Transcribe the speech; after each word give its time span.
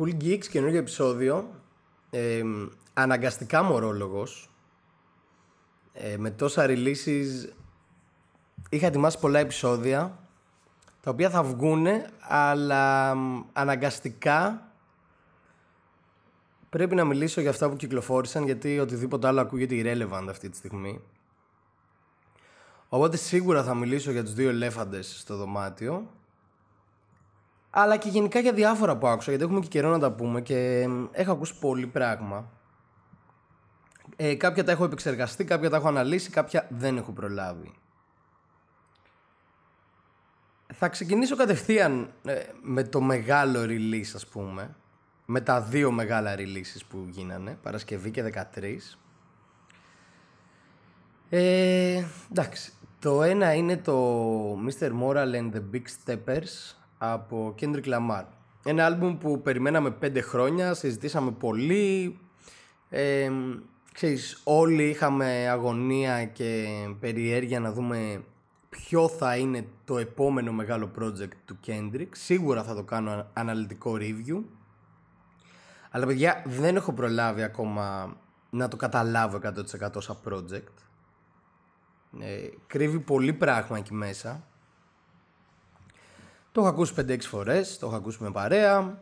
Cool 0.00 0.22
Geeks, 0.22 0.46
καινούργιο 0.46 0.78
επεισόδιο. 0.78 1.50
Ε, 2.10 2.42
αναγκαστικά 2.92 3.62
μορόλογος. 3.62 4.50
Ε, 5.92 6.16
με 6.16 6.30
τόσα 6.30 6.66
releases 6.68 7.26
είχα 8.68 8.86
ετοιμάσει 8.86 9.18
πολλά 9.18 9.38
επεισόδια 9.38 10.18
τα 11.00 11.10
οποία 11.10 11.30
θα 11.30 11.42
βγουν 11.42 11.86
αλλά 12.20 13.10
αναγκαστικά 13.52 14.72
πρέπει 16.70 16.94
να 16.94 17.04
μιλήσω 17.04 17.40
για 17.40 17.50
αυτά 17.50 17.70
που 17.70 17.76
κυκλοφόρησαν 17.76 18.44
γιατί 18.44 18.78
οτιδήποτε 18.78 19.26
άλλο 19.26 19.40
ακούγεται 19.40 19.74
irrelevant 19.78 20.26
αυτή 20.28 20.48
τη 20.48 20.56
στιγμή. 20.56 21.00
Οπότε 22.88 23.16
σίγουρα 23.16 23.62
θα 23.64 23.74
μιλήσω 23.74 24.10
για 24.10 24.22
τους 24.22 24.34
δύο 24.34 24.48
ελέφαντες 24.48 25.18
στο 25.20 25.36
δωμάτιο 25.36 26.10
αλλά 27.70 27.96
και 27.96 28.08
γενικά 28.08 28.38
για 28.38 28.52
διάφορα 28.52 28.96
που 28.96 29.06
άκουσα, 29.06 29.30
γιατί 29.30 29.44
έχουμε 29.44 29.60
και 29.60 29.68
καιρό 29.68 29.90
να 29.90 29.98
τα 29.98 30.12
πούμε 30.12 30.40
και 30.40 30.88
έχω 31.12 31.32
ακούσει 31.32 31.58
πολύ 31.58 31.86
πράγμα. 31.86 32.50
Ε, 34.16 34.34
κάποια 34.34 34.64
τα 34.64 34.72
έχω 34.72 34.84
επεξεργαστεί, 34.84 35.44
κάποια 35.44 35.70
τα 35.70 35.76
έχω 35.76 35.88
αναλύσει, 35.88 36.30
κάποια 36.30 36.66
δεν 36.70 36.96
έχω 36.96 37.12
προλάβει. 37.12 37.72
Θα 40.72 40.88
ξεκινήσω 40.88 41.36
κατευθείαν 41.36 42.12
ε, 42.24 42.42
με 42.62 42.82
το 42.84 43.00
μεγάλο 43.00 43.62
release 43.62 44.12
ας 44.14 44.26
πούμε. 44.26 44.74
Με 45.26 45.40
τα 45.40 45.60
δύο 45.60 45.90
μεγάλα 45.90 46.34
releases 46.36 46.80
που 46.88 47.06
γίνανε, 47.10 47.58
Παρασκευή 47.62 48.10
και 48.10 48.32
13. 48.54 48.76
Ε, 51.28 52.04
εντάξει, 52.30 52.72
το 52.98 53.22
ένα 53.22 53.54
είναι 53.54 53.76
το 53.76 54.52
Mr. 54.54 54.90
Moral 55.02 55.34
and 55.34 55.52
the 55.52 55.62
Big 55.72 55.84
Steppers 56.04 56.79
από 57.02 57.54
Kendrick 57.60 57.84
Lamar. 57.84 58.24
Ένα 58.64 58.84
άλμπουμ 58.84 59.18
που 59.18 59.42
περιμέναμε 59.42 59.90
πέντε 59.90 60.20
χρόνια, 60.20 60.74
συζητήσαμε 60.74 61.30
πολύ. 61.30 62.18
Ε, 62.88 63.30
ξέρεις, 63.92 64.40
όλοι 64.44 64.88
είχαμε 64.88 65.48
αγωνία 65.48 66.24
και 66.24 66.66
περιέργεια 67.00 67.60
να 67.60 67.72
δούμε 67.72 68.22
ποιο 68.68 69.08
θα 69.08 69.36
είναι 69.36 69.66
το 69.84 69.98
επόμενο 69.98 70.52
μεγάλο 70.52 70.90
project 70.98 71.32
του 71.44 71.58
Kendrick. 71.66 72.08
Σίγουρα 72.10 72.62
θα 72.62 72.74
το 72.74 72.82
κάνω 72.82 73.26
αναλυτικό 73.32 73.96
review. 74.00 74.42
Αλλά 75.90 76.06
παιδιά 76.06 76.42
δεν 76.46 76.76
έχω 76.76 76.92
προλάβει 76.92 77.42
ακόμα 77.42 78.16
να 78.50 78.68
το 78.68 78.76
καταλάβω 78.76 79.40
100% 79.42 79.88
σαν 79.98 80.16
project. 80.28 80.74
Ε, 82.20 82.48
κρύβει 82.66 82.98
πολύ 82.98 83.32
πράγμα 83.32 83.78
εκεί 83.78 83.94
μέσα. 83.94 84.44
Το 86.52 86.60
έχω 86.60 86.70
ακούσει 86.70 86.94
5-6 86.96 87.18
φορές, 87.20 87.78
το 87.78 87.86
έχω 87.86 87.96
ακούσει 87.96 88.22
με 88.22 88.30
παρέα, 88.30 88.98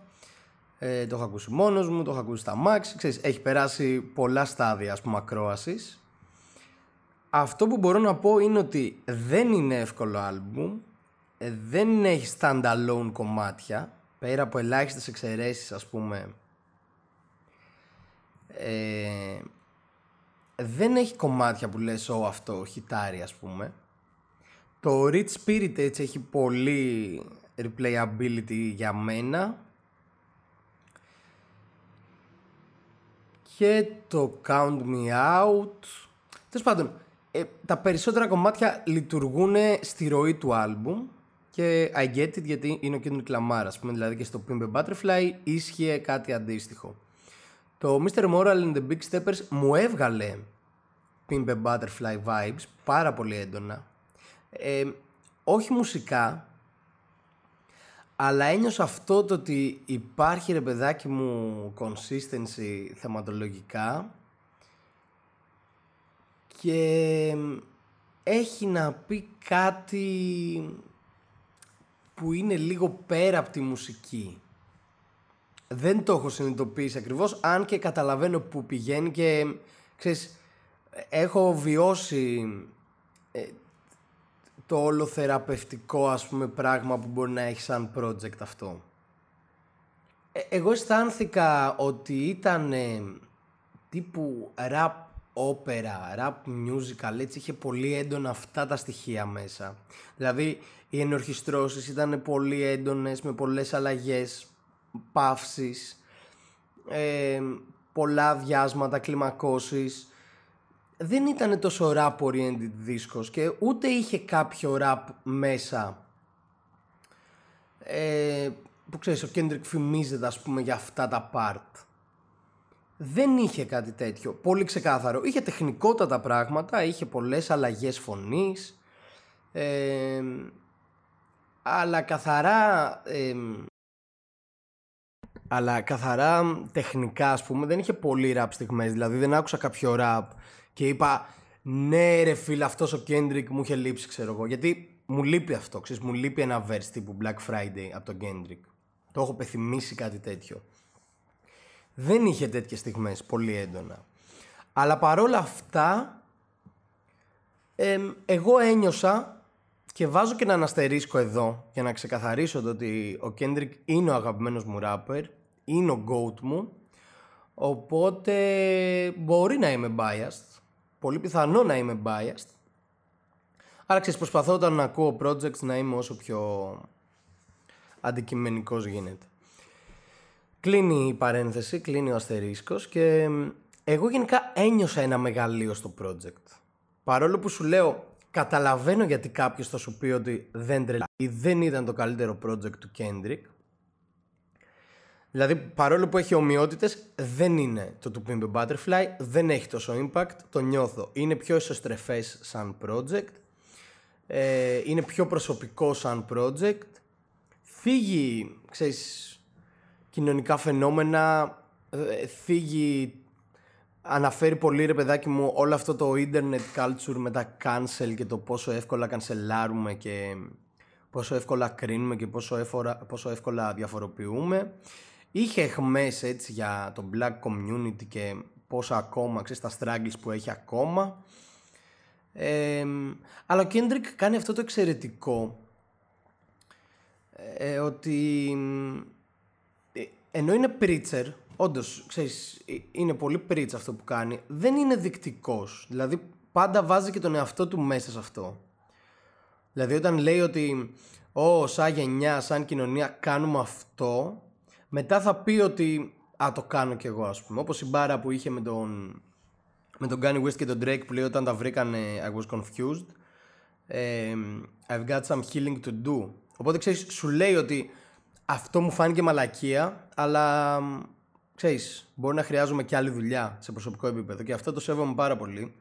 ε, 0.79 1.07
το 1.07 1.17
έχω 1.17 1.25
ακούσει 1.25 1.51
μόνος 1.51 1.89
μου, 1.89 2.03
το 2.03 2.11
έχω 2.11 2.21
ακούσει 2.21 2.41
στα 2.41 2.55
Max. 2.67 2.81
Ξέρεις, 2.97 3.19
έχει 3.23 3.41
περάσει 3.41 4.01
πολλά 4.01 4.45
στάδια 4.45 4.93
ας 4.93 5.01
πούμε 5.01 5.17
ακρόασης. 5.17 6.03
Αυτό 7.31 7.67
που 7.67 7.79
μπορώ 7.79 7.99
να 7.99 8.15
πω 8.15 8.39
είναι 8.39 8.59
ότι 8.59 9.03
δεν 9.05 9.53
είναι 9.53 9.81
εύκολο 9.81 10.19
άλμπουμ, 10.19 10.79
ε, 11.39 11.55
δεν 11.69 12.05
έχει 12.05 12.37
standalone 12.41 13.11
κομμάτια, 13.13 13.93
πέρα 14.19 14.43
από 14.43 14.59
ελάχιστες 14.59 15.09
εξαιρέσεις 15.09 15.73
ας 15.73 15.87
πούμε. 15.87 16.35
Ε, 18.49 19.41
δεν 20.57 20.97
έχει 20.97 21.17
κομμάτια 21.17 21.69
που 21.69 21.79
λες 21.79 22.09
«Ω 22.09 22.25
αυτό, 22.27 22.65
χιτάρι» 22.65 23.23
ας 23.23 23.35
πούμε. 23.35 23.73
Το 24.81 25.05
Rich 25.05 25.29
Spirit 25.45 25.79
έτσι 25.79 26.03
έχει 26.03 26.19
πολύ 26.19 27.23
replayability 27.57 28.73
για 28.75 28.93
μένα. 28.93 29.59
Και 33.57 33.87
το 34.09 34.41
Count 34.47 34.81
Me 34.83 35.13
Out. 35.13 35.85
Τέλος 36.51 36.65
πάντων, 36.65 36.91
ε, 37.31 37.45
τα 37.67 37.79
περισσότερα 37.79 38.27
κομμάτια 38.27 38.83
λειτουργούν 38.87 39.55
στη 39.81 40.09
ροή 40.09 40.35
του 40.35 40.55
άλμπουμ 40.55 41.07
και 41.51 41.93
I 41.95 42.17
get 42.17 42.29
it 42.37 42.43
γιατί 42.43 42.79
είναι 42.81 42.97
ο 42.97 43.01
Kendrick 43.05 43.31
Lamar, 43.31 43.65
ας 43.67 43.79
πούμε, 43.79 43.93
δηλαδή 43.93 44.17
και 44.17 44.25
στο 44.25 44.45
Pimp 44.49 44.71
Butterfly 44.73 45.31
ίσχυε 45.45 45.99
κάτι 45.99 46.33
αντίστοιχο. 46.33 46.97
Το 47.79 48.05
Mr. 48.05 48.35
Moral 48.35 48.65
and 48.65 48.77
the 48.77 48.83
Big 48.89 48.99
Steppers 49.11 49.39
μου 49.49 49.75
έβγαλε 49.75 50.39
Pimp 51.29 51.63
Butterfly 51.63 52.19
vibes 52.25 52.63
πάρα 52.85 53.13
πολύ 53.13 53.37
έντονα. 53.37 53.87
Ε, 54.51 54.85
όχι 55.45 55.73
μουσικά, 55.73 56.49
αλλά 58.17 58.45
ένιωσα 58.45 58.83
αυτό 58.83 59.25
το 59.25 59.35
ότι 59.35 59.83
υπάρχει 59.87 60.53
ρε 60.53 60.61
παιδάκι 60.61 61.09
μου 61.09 61.73
consistency 61.79 62.91
θεματολογικά 62.95 64.15
και 66.61 67.37
έχει 68.23 68.67
να 68.67 68.93
πει 68.93 69.29
κάτι 69.45 70.81
που 72.15 72.33
είναι 72.33 72.57
λίγο 72.57 72.89
πέρα 72.89 73.39
από 73.39 73.51
τη 73.51 73.61
μουσική. 73.61 74.41
Δεν 75.69 76.05
το 76.05 76.13
έχω 76.13 76.29
συνειδητοποιήσει 76.29 76.99
ακριβώς, 76.99 77.39
αν 77.43 77.65
και 77.65 77.79
καταλαβαίνω 77.79 78.41
που 78.41 78.67
πηγαίνει 78.67 79.11
και 79.11 79.55
ξέρεις, 79.97 80.37
έχω 81.09 81.55
βιώσει 81.55 82.49
ε, 83.33 83.47
το 84.69 84.85
όλο 84.85 85.07
θεραπευτικό 85.07 86.09
ας 86.09 86.29
πούμε 86.29 86.47
πράγμα 86.47 86.99
που 86.99 87.09
μπορεί 87.09 87.31
να 87.31 87.41
έχει 87.41 87.61
σαν 87.61 87.91
project 87.97 88.39
αυτό; 88.41 88.83
Ε, 90.33 90.41
εγώ 90.49 90.71
αισθάνθηκα 90.71 91.77
ότι 91.77 92.15
ήταν 92.15 92.75
τύπου 93.89 94.53
rap 94.57 94.93
όπερα, 95.33 96.15
rap 96.19 96.49
musical, 96.49 97.19
έτσι 97.19 97.39
είχε 97.39 97.53
πολύ 97.53 97.95
έντονα 97.95 98.31
αυτά 98.31 98.67
τα 98.67 98.77
στοιχεία 98.77 99.27
μέσα. 99.27 99.77
Δηλαδή 100.17 100.59
οι 100.91 101.01
ενορχιστρώσεις 101.01 101.89
ήταν 101.89 102.23
πολύ 102.23 102.63
έντονες 102.63 103.23
με 103.23 103.33
πολλές 103.33 103.75
αλλαγές, 103.75 104.47
παύσεις, 105.13 106.03
ε, 106.89 107.41
πολλά 107.93 108.37
διάσματα, 108.37 108.99
κλιμακώσεις 108.99 110.09
δεν 110.99 111.27
ήταν 111.27 111.61
τόσο 111.61 111.93
rap 111.97 112.17
oriented 112.19 112.71
δίσκος 112.77 113.31
και 113.31 113.53
ούτε 113.59 113.89
είχε 113.89 114.19
κάποιο 114.19 114.79
rap 114.81 115.03
μέσα. 115.23 116.07
Ε, 117.79 118.49
που 118.91 118.99
ξέρεις 118.99 119.23
ο 119.23 119.29
Kendrick 119.35 119.61
φημίζεται 119.63 120.27
ας 120.27 120.43
πούμε 120.43 120.61
για 120.61 120.75
αυτά 120.75 121.09
τα 121.09 121.31
part. 121.33 121.85
Δεν 122.97 123.37
είχε 123.37 123.65
κάτι 123.65 123.93
τέτοιο. 123.93 124.33
Πολύ 124.33 124.65
ξεκάθαρο. 124.65 125.21
Είχε 125.25 125.41
τεχνικότατα 125.41 126.21
πράγματα 126.21 126.85
είχε 126.85 127.07
πολλές 127.07 127.51
αλλαγές 127.51 127.99
φωνής 127.99 128.79
ε, 129.53 130.23
αλλά 131.63 132.03
καθαρά 132.03 133.03
ε, 133.05 133.35
αλλά 135.49 135.81
καθαρά 135.81 136.63
τεχνικά 136.73 137.33
ας 137.33 137.45
πούμε 137.45 137.67
δεν 137.67 137.79
είχε 137.79 137.93
πολύ 137.93 138.35
rap 138.37 138.49
στιγμές. 138.51 138.93
Δηλαδή 138.93 139.17
δεν 139.17 139.35
άκουσα 139.35 139.57
κάποιο 139.57 139.97
rap 139.99 140.25
και 140.79 140.89
είπα 140.89 141.29
ναι 141.63 142.23
ρε 142.23 142.35
φίλε 142.35 142.65
αυτός 142.65 142.93
ο 142.93 143.03
Kendrick 143.09 143.47
μου 143.49 143.61
είχε 143.61 143.75
λείψει 143.77 144.09
ξέρω 144.09 144.33
εγώ 144.33 144.47
γιατί 144.47 145.01
μου 145.07 145.23
λείπει 145.23 145.55
αυτό 145.55 145.81
ξέρεις 145.81 146.03
μου 146.03 146.13
λείπει 146.13 146.43
ένα 146.43 146.67
verse 146.71 146.85
τύπου 146.93 147.17
Black 147.23 147.35
Friday 147.47 147.91
από 147.93 148.05
τον 148.05 148.17
Kendrick. 148.21 148.61
Το 149.13 149.21
έχω 149.21 149.35
πεθυμίσει 149.35 149.95
κάτι 149.95 150.19
τέτοιο. 150.19 150.63
Δεν 151.95 152.27
είχε 152.27 152.49
τέτοιες 152.49 152.81
στιγμές 152.81 153.25
πολύ 153.25 153.57
έντονα. 153.57 154.05
Αλλά 154.73 154.99
παρόλα 154.99 155.39
αυτά 155.39 156.21
εγώ 158.25 158.59
ένιωσα 158.59 159.43
και 159.93 160.07
βάζω 160.07 160.35
και 160.35 160.45
ένα 160.45 160.65
αστερίσκο 160.65 161.19
εδώ 161.19 161.71
για 161.73 161.83
να 161.83 161.93
ξεκαθαρίσω 161.93 162.63
το 162.63 162.69
ότι 162.69 163.19
ο 163.23 163.35
Kendrick 163.39 163.71
είναι 163.85 164.11
ο 164.11 164.15
αγαπημένος 164.15 164.65
μου 164.65 164.79
rapper 164.83 165.23
είναι 165.65 165.91
ο 165.91 166.05
GOAT 166.09 166.41
μου 166.41 166.73
οπότε 167.55 168.35
μπορεί 169.17 169.59
να 169.59 169.71
είμαι 169.71 169.95
biased 169.99 170.58
πολύ 170.99 171.19
πιθανό 171.19 171.63
να 171.63 171.77
είμαι 171.77 171.99
biased. 172.05 172.49
Άρα 173.87 174.01
ξέρεις, 174.01 174.19
προσπαθώ 174.19 174.53
όταν 174.53 174.73
να 174.73 174.83
ακούω 174.83 175.17
projects 175.23 175.59
να 175.61 175.77
είμαι 175.77 175.97
όσο 175.97 176.17
πιο 176.17 176.81
αντικειμενικός 178.01 178.87
γίνεται. 178.87 179.27
Κλείνει 180.61 181.09
η 181.09 181.15
παρένθεση, 181.15 181.81
κλείνει 181.81 182.13
ο 182.13 182.15
αστερίσκος 182.15 182.89
και 182.89 183.29
εγώ 183.85 184.11
γενικά 184.11 184.53
ένιωσα 184.55 185.01
ένα 185.01 185.19
μεγαλείο 185.19 185.75
στο 185.75 185.95
project. 186.03 186.59
Παρόλο 187.05 187.39
που 187.39 187.49
σου 187.49 187.65
λέω 187.65 188.05
καταλαβαίνω 188.31 189.05
γιατί 189.05 189.29
κάποιος 189.29 189.69
θα 189.69 189.77
σου 189.77 189.99
πει 189.99 190.07
ότι 190.07 190.49
δεν 190.53 190.87
τρελά 190.87 191.05
ή 191.17 191.29
δεν 191.29 191.63
ήταν 191.63 191.85
το 191.85 191.93
καλύτερο 191.93 192.39
project 192.47 192.77
του 192.79 192.91
Kendrick 192.99 193.41
Δηλαδή, 195.31 195.57
παρόλο 195.57 196.09
που 196.09 196.19
έχει 196.19 196.35
ομοιότητες, 196.35 197.07
δεν 197.15 197.59
είναι 197.59 197.97
το 197.99 198.11
του 198.11 198.23
Pimp 198.29 198.51
Butterfly, 198.53 199.05
δεν 199.19 199.51
έχει 199.51 199.67
τόσο 199.67 199.95
impact, 199.95 200.37
το 200.51 200.61
νιώθω. 200.61 201.11
Είναι 201.13 201.35
πιο 201.35 201.57
εσωστρεφές 201.57 202.39
σαν 202.43 202.77
project, 202.87 203.33
ε, 204.27 204.81
είναι 204.85 205.03
πιο 205.03 205.27
προσωπικό 205.27 205.95
σαν 205.95 206.27
project. 206.35 206.87
Φύγει, 207.63 208.59
ξέρεις, 208.71 209.33
κοινωνικά 210.11 210.57
φαινόμενα, 210.57 211.57
ε, 211.91 212.27
θίγει, 212.27 213.15
αναφέρει 214.03 214.57
πολύ 214.57 214.85
ρε 214.85 214.95
παιδάκι 214.95 215.29
μου 215.29 215.53
όλο 215.55 215.75
αυτό 215.75 215.95
το 215.95 216.13
internet 216.17 216.61
culture 216.77 217.17
με 217.17 217.31
τα 217.31 217.57
cancel 217.65 218.15
και 218.17 218.25
το 218.25 218.39
πόσο 218.39 218.71
εύκολα 218.71 219.07
κανσελάρουμε 219.07 219.95
και 219.95 220.37
πόσο 221.11 221.35
εύκολα 221.35 221.69
κρίνουμε 221.69 222.17
και 222.17 222.27
πόσο, 222.27 222.57
εύκολα, 222.57 222.97
πόσο 222.97 223.31
εύκολα 223.31 223.75
διαφοροποιούμε. 223.75 224.73
Είχε 225.31 225.63
εχμές 225.63 226.23
έτσι 226.23 226.53
για 226.53 226.93
το 226.95 227.11
black 227.15 227.33
community 227.41 228.07
και 228.09 228.37
πόσα 228.67 228.97
ακόμα, 228.97 229.43
ξέρεις, 229.43 229.63
τα 229.63 229.71
struggles 229.79 230.19
που 230.21 230.31
έχει 230.31 230.51
ακόμα. 230.51 231.25
Ε, 232.33 232.85
αλλά 233.47 233.63
ο 233.63 233.67
Kendrick 233.73 234.05
κάνει 234.17 234.37
αυτό 234.37 234.53
το 234.53 234.61
εξαιρετικό 234.61 235.59
ε, 237.57 237.79
ότι 237.79 238.51
ε, 239.93 240.05
ενώ 240.31 240.53
είναι 240.53 240.77
preacher, 240.81 241.25
όντως, 241.57 242.05
ξέρεις, 242.09 242.63
ε, 242.67 242.75
είναι 242.91 243.15
πολύ 243.15 243.45
preach 243.51 243.75
αυτό 243.75 243.93
που 243.93 244.05
κάνει, 244.05 244.41
δεν 244.47 244.77
είναι 244.77 244.97
δεικτικός. 244.97 245.87
Δηλαδή 245.89 246.21
πάντα 246.53 246.83
βάζει 246.83 247.11
και 247.11 247.21
τον 247.21 247.35
εαυτό 247.35 247.69
του 247.69 247.81
μέσα 247.81 248.11
σε 248.11 248.19
αυτό. 248.19 248.61
Δηλαδή 249.73 249.95
όταν 249.95 250.19
λέει 250.19 250.41
ότι 250.41 250.95
«Ω, 251.33 251.67
σαν 251.67 251.93
γενιά, 251.93 252.41
σαν 252.41 252.65
κοινωνία 252.65 253.07
κάνουμε 253.07 253.59
αυτό», 253.59 254.43
μετά 254.89 255.21
θα 255.21 255.35
πει 255.35 255.61
ότι 255.61 256.15
«Α, 256.37 256.53
το 256.55 256.63
κάνω 256.63 256.95
κι 256.95 257.07
εγώ», 257.07 257.25
ας 257.25 257.43
πούμε. 257.43 257.61
Όπως 257.61 257.81
η 257.81 257.87
μπάρα 257.87 258.21
που 258.21 258.31
είχε 258.31 258.51
με 258.51 258.61
τον, 258.61 259.21
με 259.99 260.07
τον 260.07 260.21
Kanye 260.23 260.43
West 260.43 260.55
και 260.57 260.65
τον 260.65 260.79
Drake 260.83 261.07
που 261.07 261.13
λέει 261.13 261.25
όταν 261.25 261.45
τα 261.45 261.55
βρήκανε 261.55 261.99
«I 262.25 262.39
was 262.39 262.59
confused». 262.59 263.07
I've 264.89 265.07
got 265.07 265.23
some 265.23 265.43
healing 265.53 265.81
to 265.85 265.93
do. 266.05 266.31
Οπότε 266.57 266.79
ξέρεις, 266.79 267.07
σου 267.11 267.29
λέει 267.29 267.55
ότι 267.55 267.91
αυτό 268.45 268.81
μου 268.81 268.91
φάνηκε 268.91 269.23
μαλακία, 269.23 270.09
αλλά 270.15 270.79
ξέρεις, 271.55 272.13
μπορεί 272.15 272.35
να 272.35 272.43
χρειάζομαι 272.43 272.83
και 272.83 272.97
άλλη 272.97 273.11
δουλειά 273.11 273.57
σε 273.61 273.73
προσωπικό 273.73 274.07
επίπεδο 274.07 274.43
και 274.43 274.53
αυτό 274.53 274.73
το 274.73 274.81
σέβομαι 274.81 275.15
πάρα 275.15 275.37
πολύ. 275.37 275.75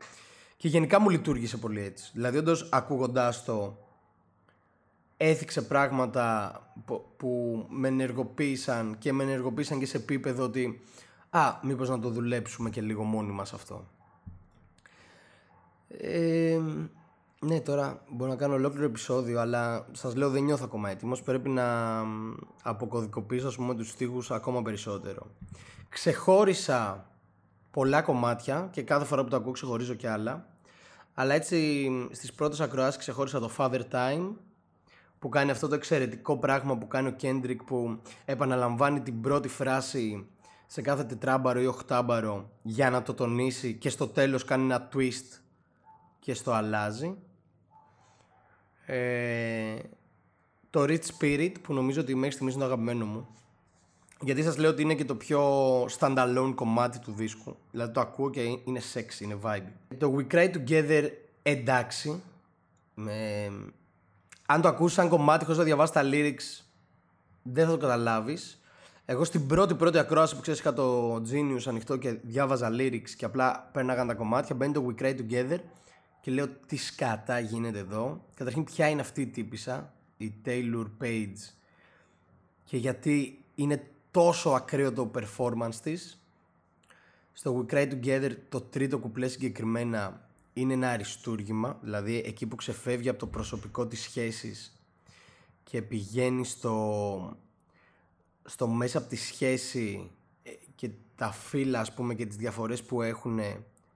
Και 0.58 0.68
γενικά 0.68 1.00
μου 1.00 1.10
λειτουργήσε 1.10 1.58
πολύ 1.58 1.82
έτσι. 1.82 2.12
Δηλαδή, 2.14 2.38
όντως 2.38 2.70
ακούγοντάς 2.72 3.44
το, 3.44 3.78
έθιξε 5.18 5.62
πράγματα 5.62 6.62
που 7.18 7.66
με 7.70 7.88
ενεργοποίησαν 7.88 8.98
και 8.98 9.14
με 9.14 9.24
ενεργοποίησαν 9.24 9.80
και 9.80 9.86
σε 9.86 9.98
επίπεδο 9.98 10.44
ότι 10.44 10.82
α, 11.30 11.60
μήπως 11.62 11.90
να 11.90 12.00
το 12.00 12.10
δουλέψουμε 12.10 12.70
και 12.70 12.82
λίγο 12.82 13.04
μόνοι 13.04 13.32
μας 13.32 13.54
αυτό. 13.54 13.88
Ε, 15.88 16.60
ναι, 17.40 17.60
τώρα 17.60 18.04
μπορώ 18.10 18.32
να 18.32 18.38
κάνω 18.38 18.54
ολόκληρο 18.54 18.86
επεισόδιο, 18.86 19.40
αλλά 19.40 19.88
σας 19.92 20.16
λέω 20.16 20.30
δεν 20.30 20.44
νιώθω 20.44 20.64
ακόμα 20.66 20.90
έτοιμος. 20.90 21.22
Πρέπει 21.22 21.50
να 21.50 21.98
αποκωδικοποιήσω, 22.64 23.48
ας 23.48 23.56
πούμε, 23.56 23.76
τους 23.76 23.90
στίχους 23.90 24.32
ακόμα 24.32 24.62
περισσότερο. 24.62 25.28
Ξεχώρισα 25.90 27.10
πολλά 27.72 28.02
κομμάτια 28.02 28.68
και 28.72 28.82
κάθε 28.82 29.06
φορά 29.06 29.24
που 29.24 29.30
το 29.30 29.36
ακούω 29.36 29.52
ξεχωρίζω 29.52 29.94
και 29.94 30.10
άλλα. 30.10 30.48
Αλλά 31.14 31.34
έτσι 31.34 31.90
στις 32.12 32.34
πρώτες 32.34 32.60
ακροάσεις 32.60 32.98
ξεχώρισα 32.98 33.40
το 33.40 33.52
Father 33.58 33.82
Time 33.92 34.30
που 35.20 35.30
κάνει 35.30 35.52
αυτό 35.52 35.68
το 35.68 35.76
εξαιρετικό 35.76 36.38
πράγμα 36.38 36.78
που 36.78 36.88
κάνει 36.88 37.08
ο 37.08 37.12
Κέντρικ 37.12 37.64
που 37.64 38.02
επαναλαμβάνει 38.26 39.02
την 39.02 39.22
πρώτη 39.22 39.48
φράση 39.48 40.28
σε 40.66 40.82
κάθε 40.82 41.04
τετράμπαρο 41.04 41.62
ή 41.62 41.66
οχτάμπαρο 41.66 42.50
για 42.62 42.90
να 42.90 43.02
το 43.02 43.14
τονίσει 43.14 43.74
και 43.74 43.90
στο 43.90 44.08
τέλος 44.08 44.44
κάνει 44.44 44.64
ένα 44.64 44.90
twist 44.94 45.40
και 46.20 46.34
στο 46.34 46.52
αλλάζει. 46.52 47.16
Ε, 48.86 49.80
το 50.70 50.84
Rich 50.84 51.06
Spirit 51.20 51.52
που 51.62 51.74
νομίζω 51.74 52.02
ότι 52.02 52.16
μέχρι 52.16 52.32
στιγμής 52.32 52.54
είναι 52.54 52.64
το 52.64 52.70
αγαπημένο 52.70 53.06
μου. 53.06 53.28
Γιατί 54.22 54.44
σας 54.44 54.58
λέω 54.58 54.70
ότι 54.70 54.82
είναι 54.82 54.96
και 54.96 55.06
το 55.06 55.16
πιο 55.16 55.42
standalone 55.86 56.52
κομμάτι 56.56 57.00
του 57.00 57.12
δίσκου. 57.12 57.56
Δηλαδή 57.72 57.92
το 57.92 58.00
ακούω 58.00 58.30
και 58.30 58.42
είναι 58.42 58.82
sexy, 58.94 59.22
είναι 59.22 59.38
vibe. 59.44 59.98
Το 59.98 60.16
We 60.18 60.34
Cry 60.34 60.52
Together 60.56 61.10
εντάξει 61.42 62.22
με 62.94 63.50
αν 64.50 64.62
το 64.62 64.68
ακούσει 64.68 64.96
σαν 64.96 65.10
κομμάτι 65.10 65.44
χωρίς 65.44 65.60
να 65.60 65.66
διαβάσει 65.66 65.94
τα 65.94 66.02
lyrics, 66.04 66.64
δεν 67.42 67.66
θα 67.66 67.72
το 67.72 67.78
καταλάβεις. 67.78 68.62
Εγώ 69.06 69.24
στην 69.24 69.48
πρώτη 69.48 69.76
πρώτη 69.76 69.98
ακρόαση 69.98 70.36
που 70.36 70.42
ξέρεις 70.42 70.60
είχα 70.60 70.74
το 70.74 71.16
Genius 71.16 71.64
ανοιχτό 71.66 71.98
και 71.98 72.12
διάβαζα 72.12 72.70
lyrics 72.72 73.10
και 73.18 73.26
απλά 73.26 73.70
πέρναγαν 73.72 74.08
τα 74.08 74.14
κομμάτια. 74.14 74.56
Μπαίνει 74.56 74.74
το 74.74 74.86
We 74.88 75.02
Cry 75.02 75.16
Together 75.16 75.58
και 76.22 76.32
λέω 76.32 76.48
τι 76.48 76.78
σκατά 76.78 77.40
γίνεται 77.40 77.80
εδώ. 77.80 78.26
Καταρχήν, 78.34 78.64
ποια 78.64 78.90
είναι 78.90 79.02
αυτή 79.02 79.22
η 79.22 79.28
τύπησα, 79.28 79.94
η 80.18 80.34
Taylor 80.46 80.86
Page, 81.02 81.54
και 82.64 82.78
γιατί 82.78 83.46
είναι 83.56 83.88
τόσο 84.12 84.50
ακραίο 84.50 84.94
το 84.94 85.12
performance 85.16 85.76
της. 85.84 86.22
Στο 87.34 87.66
We 87.70 87.74
Cry 87.74 87.92
Together, 87.92 88.32
το 88.50 88.62
τρίτο 88.62 89.00
κουπλέ 89.00 89.28
συγκεκριμένα, 89.28 90.27
είναι 90.58 90.74
ένα 90.74 90.90
αριστούργημα, 90.90 91.80
δηλαδή 91.82 92.24
εκεί 92.26 92.46
που 92.48 92.56
ξεφεύγει 92.56 93.10
από 93.10 93.20
το 93.20 93.28
προσωπικό 93.28 93.88
της 93.88 94.02
σχέσης 94.02 94.82
και 95.64 95.82
πηγαίνει 95.82 96.46
στο, 96.46 97.38
στο 98.44 98.68
μέσα 98.68 98.98
από 98.98 99.08
τη 99.08 99.16
σχέση 99.16 100.12
ε, 100.44 100.52
και 100.76 100.90
τα 101.16 101.32
φύλλα 101.32 101.80
ας 101.80 101.94
πούμε 101.94 102.16
και 102.16 102.26
τις 102.26 102.36
διαφορές 102.36 102.84
που 102.84 103.02
έχουν 103.02 103.40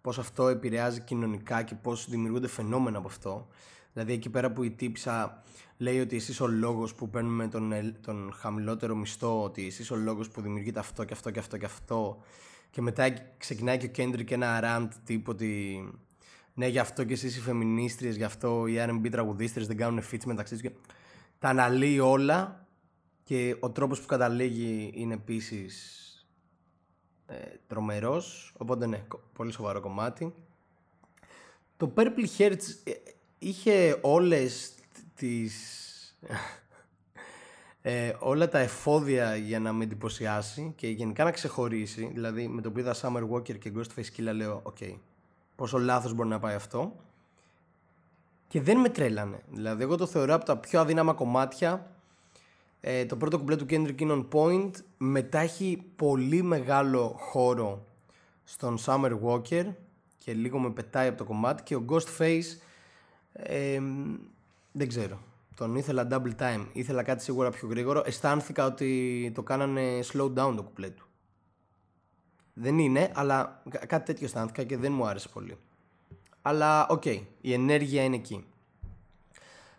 πώς 0.01 0.19
αυτό 0.19 0.47
επηρεάζει 0.47 1.01
κοινωνικά 1.01 1.63
και 1.63 1.75
πώς 1.75 2.09
δημιουργούνται 2.09 2.47
φαινόμενα 2.47 2.97
από 2.97 3.07
αυτό. 3.07 3.47
Δηλαδή 3.93 4.13
εκεί 4.13 4.29
πέρα 4.29 4.51
που 4.51 4.63
η 4.63 4.71
τύψα 4.71 5.43
λέει 5.77 5.99
ότι 5.99 6.15
εσείς 6.15 6.39
ο 6.41 6.47
λόγος 6.47 6.95
που 6.95 7.09
παίρνουμε 7.09 7.47
τον, 7.47 7.73
τον 8.01 8.33
χαμηλότερο 8.35 8.95
μισθό 8.95 9.43
ότι 9.43 9.65
εσείς 9.65 9.91
ο 9.91 9.95
λόγος 9.95 10.29
που 10.29 10.41
δημιουργείται 10.41 10.79
αυτό 10.79 11.03
και 11.03 11.13
αυτό 11.13 11.31
και 11.31 11.39
αυτό 11.39 11.57
και 11.57 11.65
αυτό 11.65 12.21
και 12.71 12.81
μετά 12.81 13.13
ξεκινάει 13.37 13.77
και 13.77 13.85
ο 13.85 13.89
Κέντρικ 13.89 14.31
ένα 14.31 14.59
rant 14.63 14.89
τύπου 15.05 15.31
ότι 15.31 15.83
ναι, 16.53 16.67
γι' 16.67 16.79
αυτό 16.79 17.03
και 17.03 17.13
εσείς 17.13 17.37
οι 17.37 17.39
φεμινίστριες, 17.39 18.15
γι' 18.15 18.23
αυτό 18.23 18.67
οι 18.67 18.75
R&B 18.77 19.09
τραγουδίστρες 19.11 19.67
δεν 19.67 19.77
κάνουν 19.77 20.03
fits 20.11 20.23
μεταξύ 20.25 20.57
τους. 20.57 20.71
Τα 21.39 21.49
αναλύει 21.49 21.99
όλα 22.01 22.67
και 23.23 23.55
ο 23.59 23.69
τρόπος 23.69 24.01
που 24.01 24.05
καταλήγει 24.07 24.91
είναι 24.93 25.13
επίσης 25.13 25.95
ε, 27.25 27.35
τρομερός, 27.67 28.53
οπότε 28.57 28.85
ναι, 28.85 29.03
πολύ 29.33 29.51
σοβαρό 29.51 29.81
κομμάτι. 29.81 30.33
Το 31.77 31.93
Purple 31.95 32.25
Hearts 32.37 32.63
ε, 32.83 32.91
είχε 33.39 33.97
όλες 34.01 34.73
τις... 35.15 35.87
Ε, 37.83 38.13
όλα 38.19 38.49
τα 38.49 38.59
εφόδια 38.59 39.35
για 39.35 39.59
να 39.59 39.73
με 39.73 39.83
εντυπωσιάσει 39.83 40.73
και 40.75 40.87
γενικά 40.87 41.23
να 41.23 41.31
ξεχωρίσει. 41.31 42.11
Δηλαδή 42.13 42.47
με 42.47 42.61
το 42.61 42.71
που 42.71 42.79
είδα 42.79 42.95
Summer 43.01 43.29
Walker 43.29 43.57
και 43.59 43.71
Ghostface 43.75 44.17
Killah 44.17 44.33
λέω, 44.33 44.59
OK, 44.63 44.77
okay, 44.79 44.95
πόσο 45.61 45.77
λάθος 45.77 46.13
μπορεί 46.13 46.29
να 46.29 46.39
πάει 46.39 46.55
αυτό. 46.55 46.95
Και 48.47 48.61
δεν 48.61 48.77
με 48.79 48.89
τρέλανε. 48.89 49.39
Δηλαδή, 49.51 49.83
εγώ 49.83 49.95
το 49.97 50.05
θεωρώ 50.05 50.33
από 50.33 50.45
τα 50.45 50.57
πιο 50.57 50.79
αδύναμα 50.79 51.13
κομμάτια. 51.13 51.91
Ε, 52.81 53.05
το 53.05 53.17
πρώτο 53.17 53.37
κουμπλέ 53.37 53.55
του 53.55 53.65
Kendrick 53.69 54.01
είναι 54.01 54.13
on 54.13 54.27
point. 54.37 54.71
Μετά 54.97 55.39
έχει 55.39 55.83
πολύ 55.95 56.41
μεγάλο 56.41 57.15
χώρο 57.19 57.85
στον 58.43 58.77
Summer 58.85 59.19
Walker 59.23 59.65
και 60.17 60.33
λίγο 60.33 60.59
με 60.59 60.69
πετάει 60.69 61.07
από 61.07 61.17
το 61.17 61.23
κομμάτι. 61.23 61.63
Και 61.63 61.75
ο 61.75 61.85
Ghostface 61.89 62.57
ε, 63.33 63.81
δεν 64.71 64.87
ξέρω. 64.87 65.19
Τον 65.55 65.75
ήθελα 65.75 66.07
double 66.11 66.35
time. 66.39 66.65
Ήθελα 66.73 67.03
κάτι 67.03 67.23
σίγουρα 67.23 67.49
πιο 67.49 67.67
γρήγορο. 67.67 68.03
Αισθάνθηκα 68.05 68.65
ότι 68.65 69.31
το 69.35 69.43
κάνανε 69.43 69.99
slow 70.13 70.33
down 70.33 70.53
το 70.55 70.63
κουπλέ 70.63 70.89
του. 70.89 71.10
Δεν 72.53 72.79
είναι, 72.79 73.11
αλλά 73.15 73.63
κάτι 73.87 74.05
τέτοιο 74.05 74.25
αισθάνθηκα 74.25 74.63
και 74.63 74.77
δεν 74.77 74.91
μου 74.91 75.05
άρεσε 75.05 75.29
πολύ. 75.29 75.57
Αλλά 76.41 76.87
OK, 76.87 77.01
okay, 77.05 77.21
η 77.41 77.53
ενέργεια 77.53 78.03
είναι 78.03 78.15
εκεί. 78.15 78.45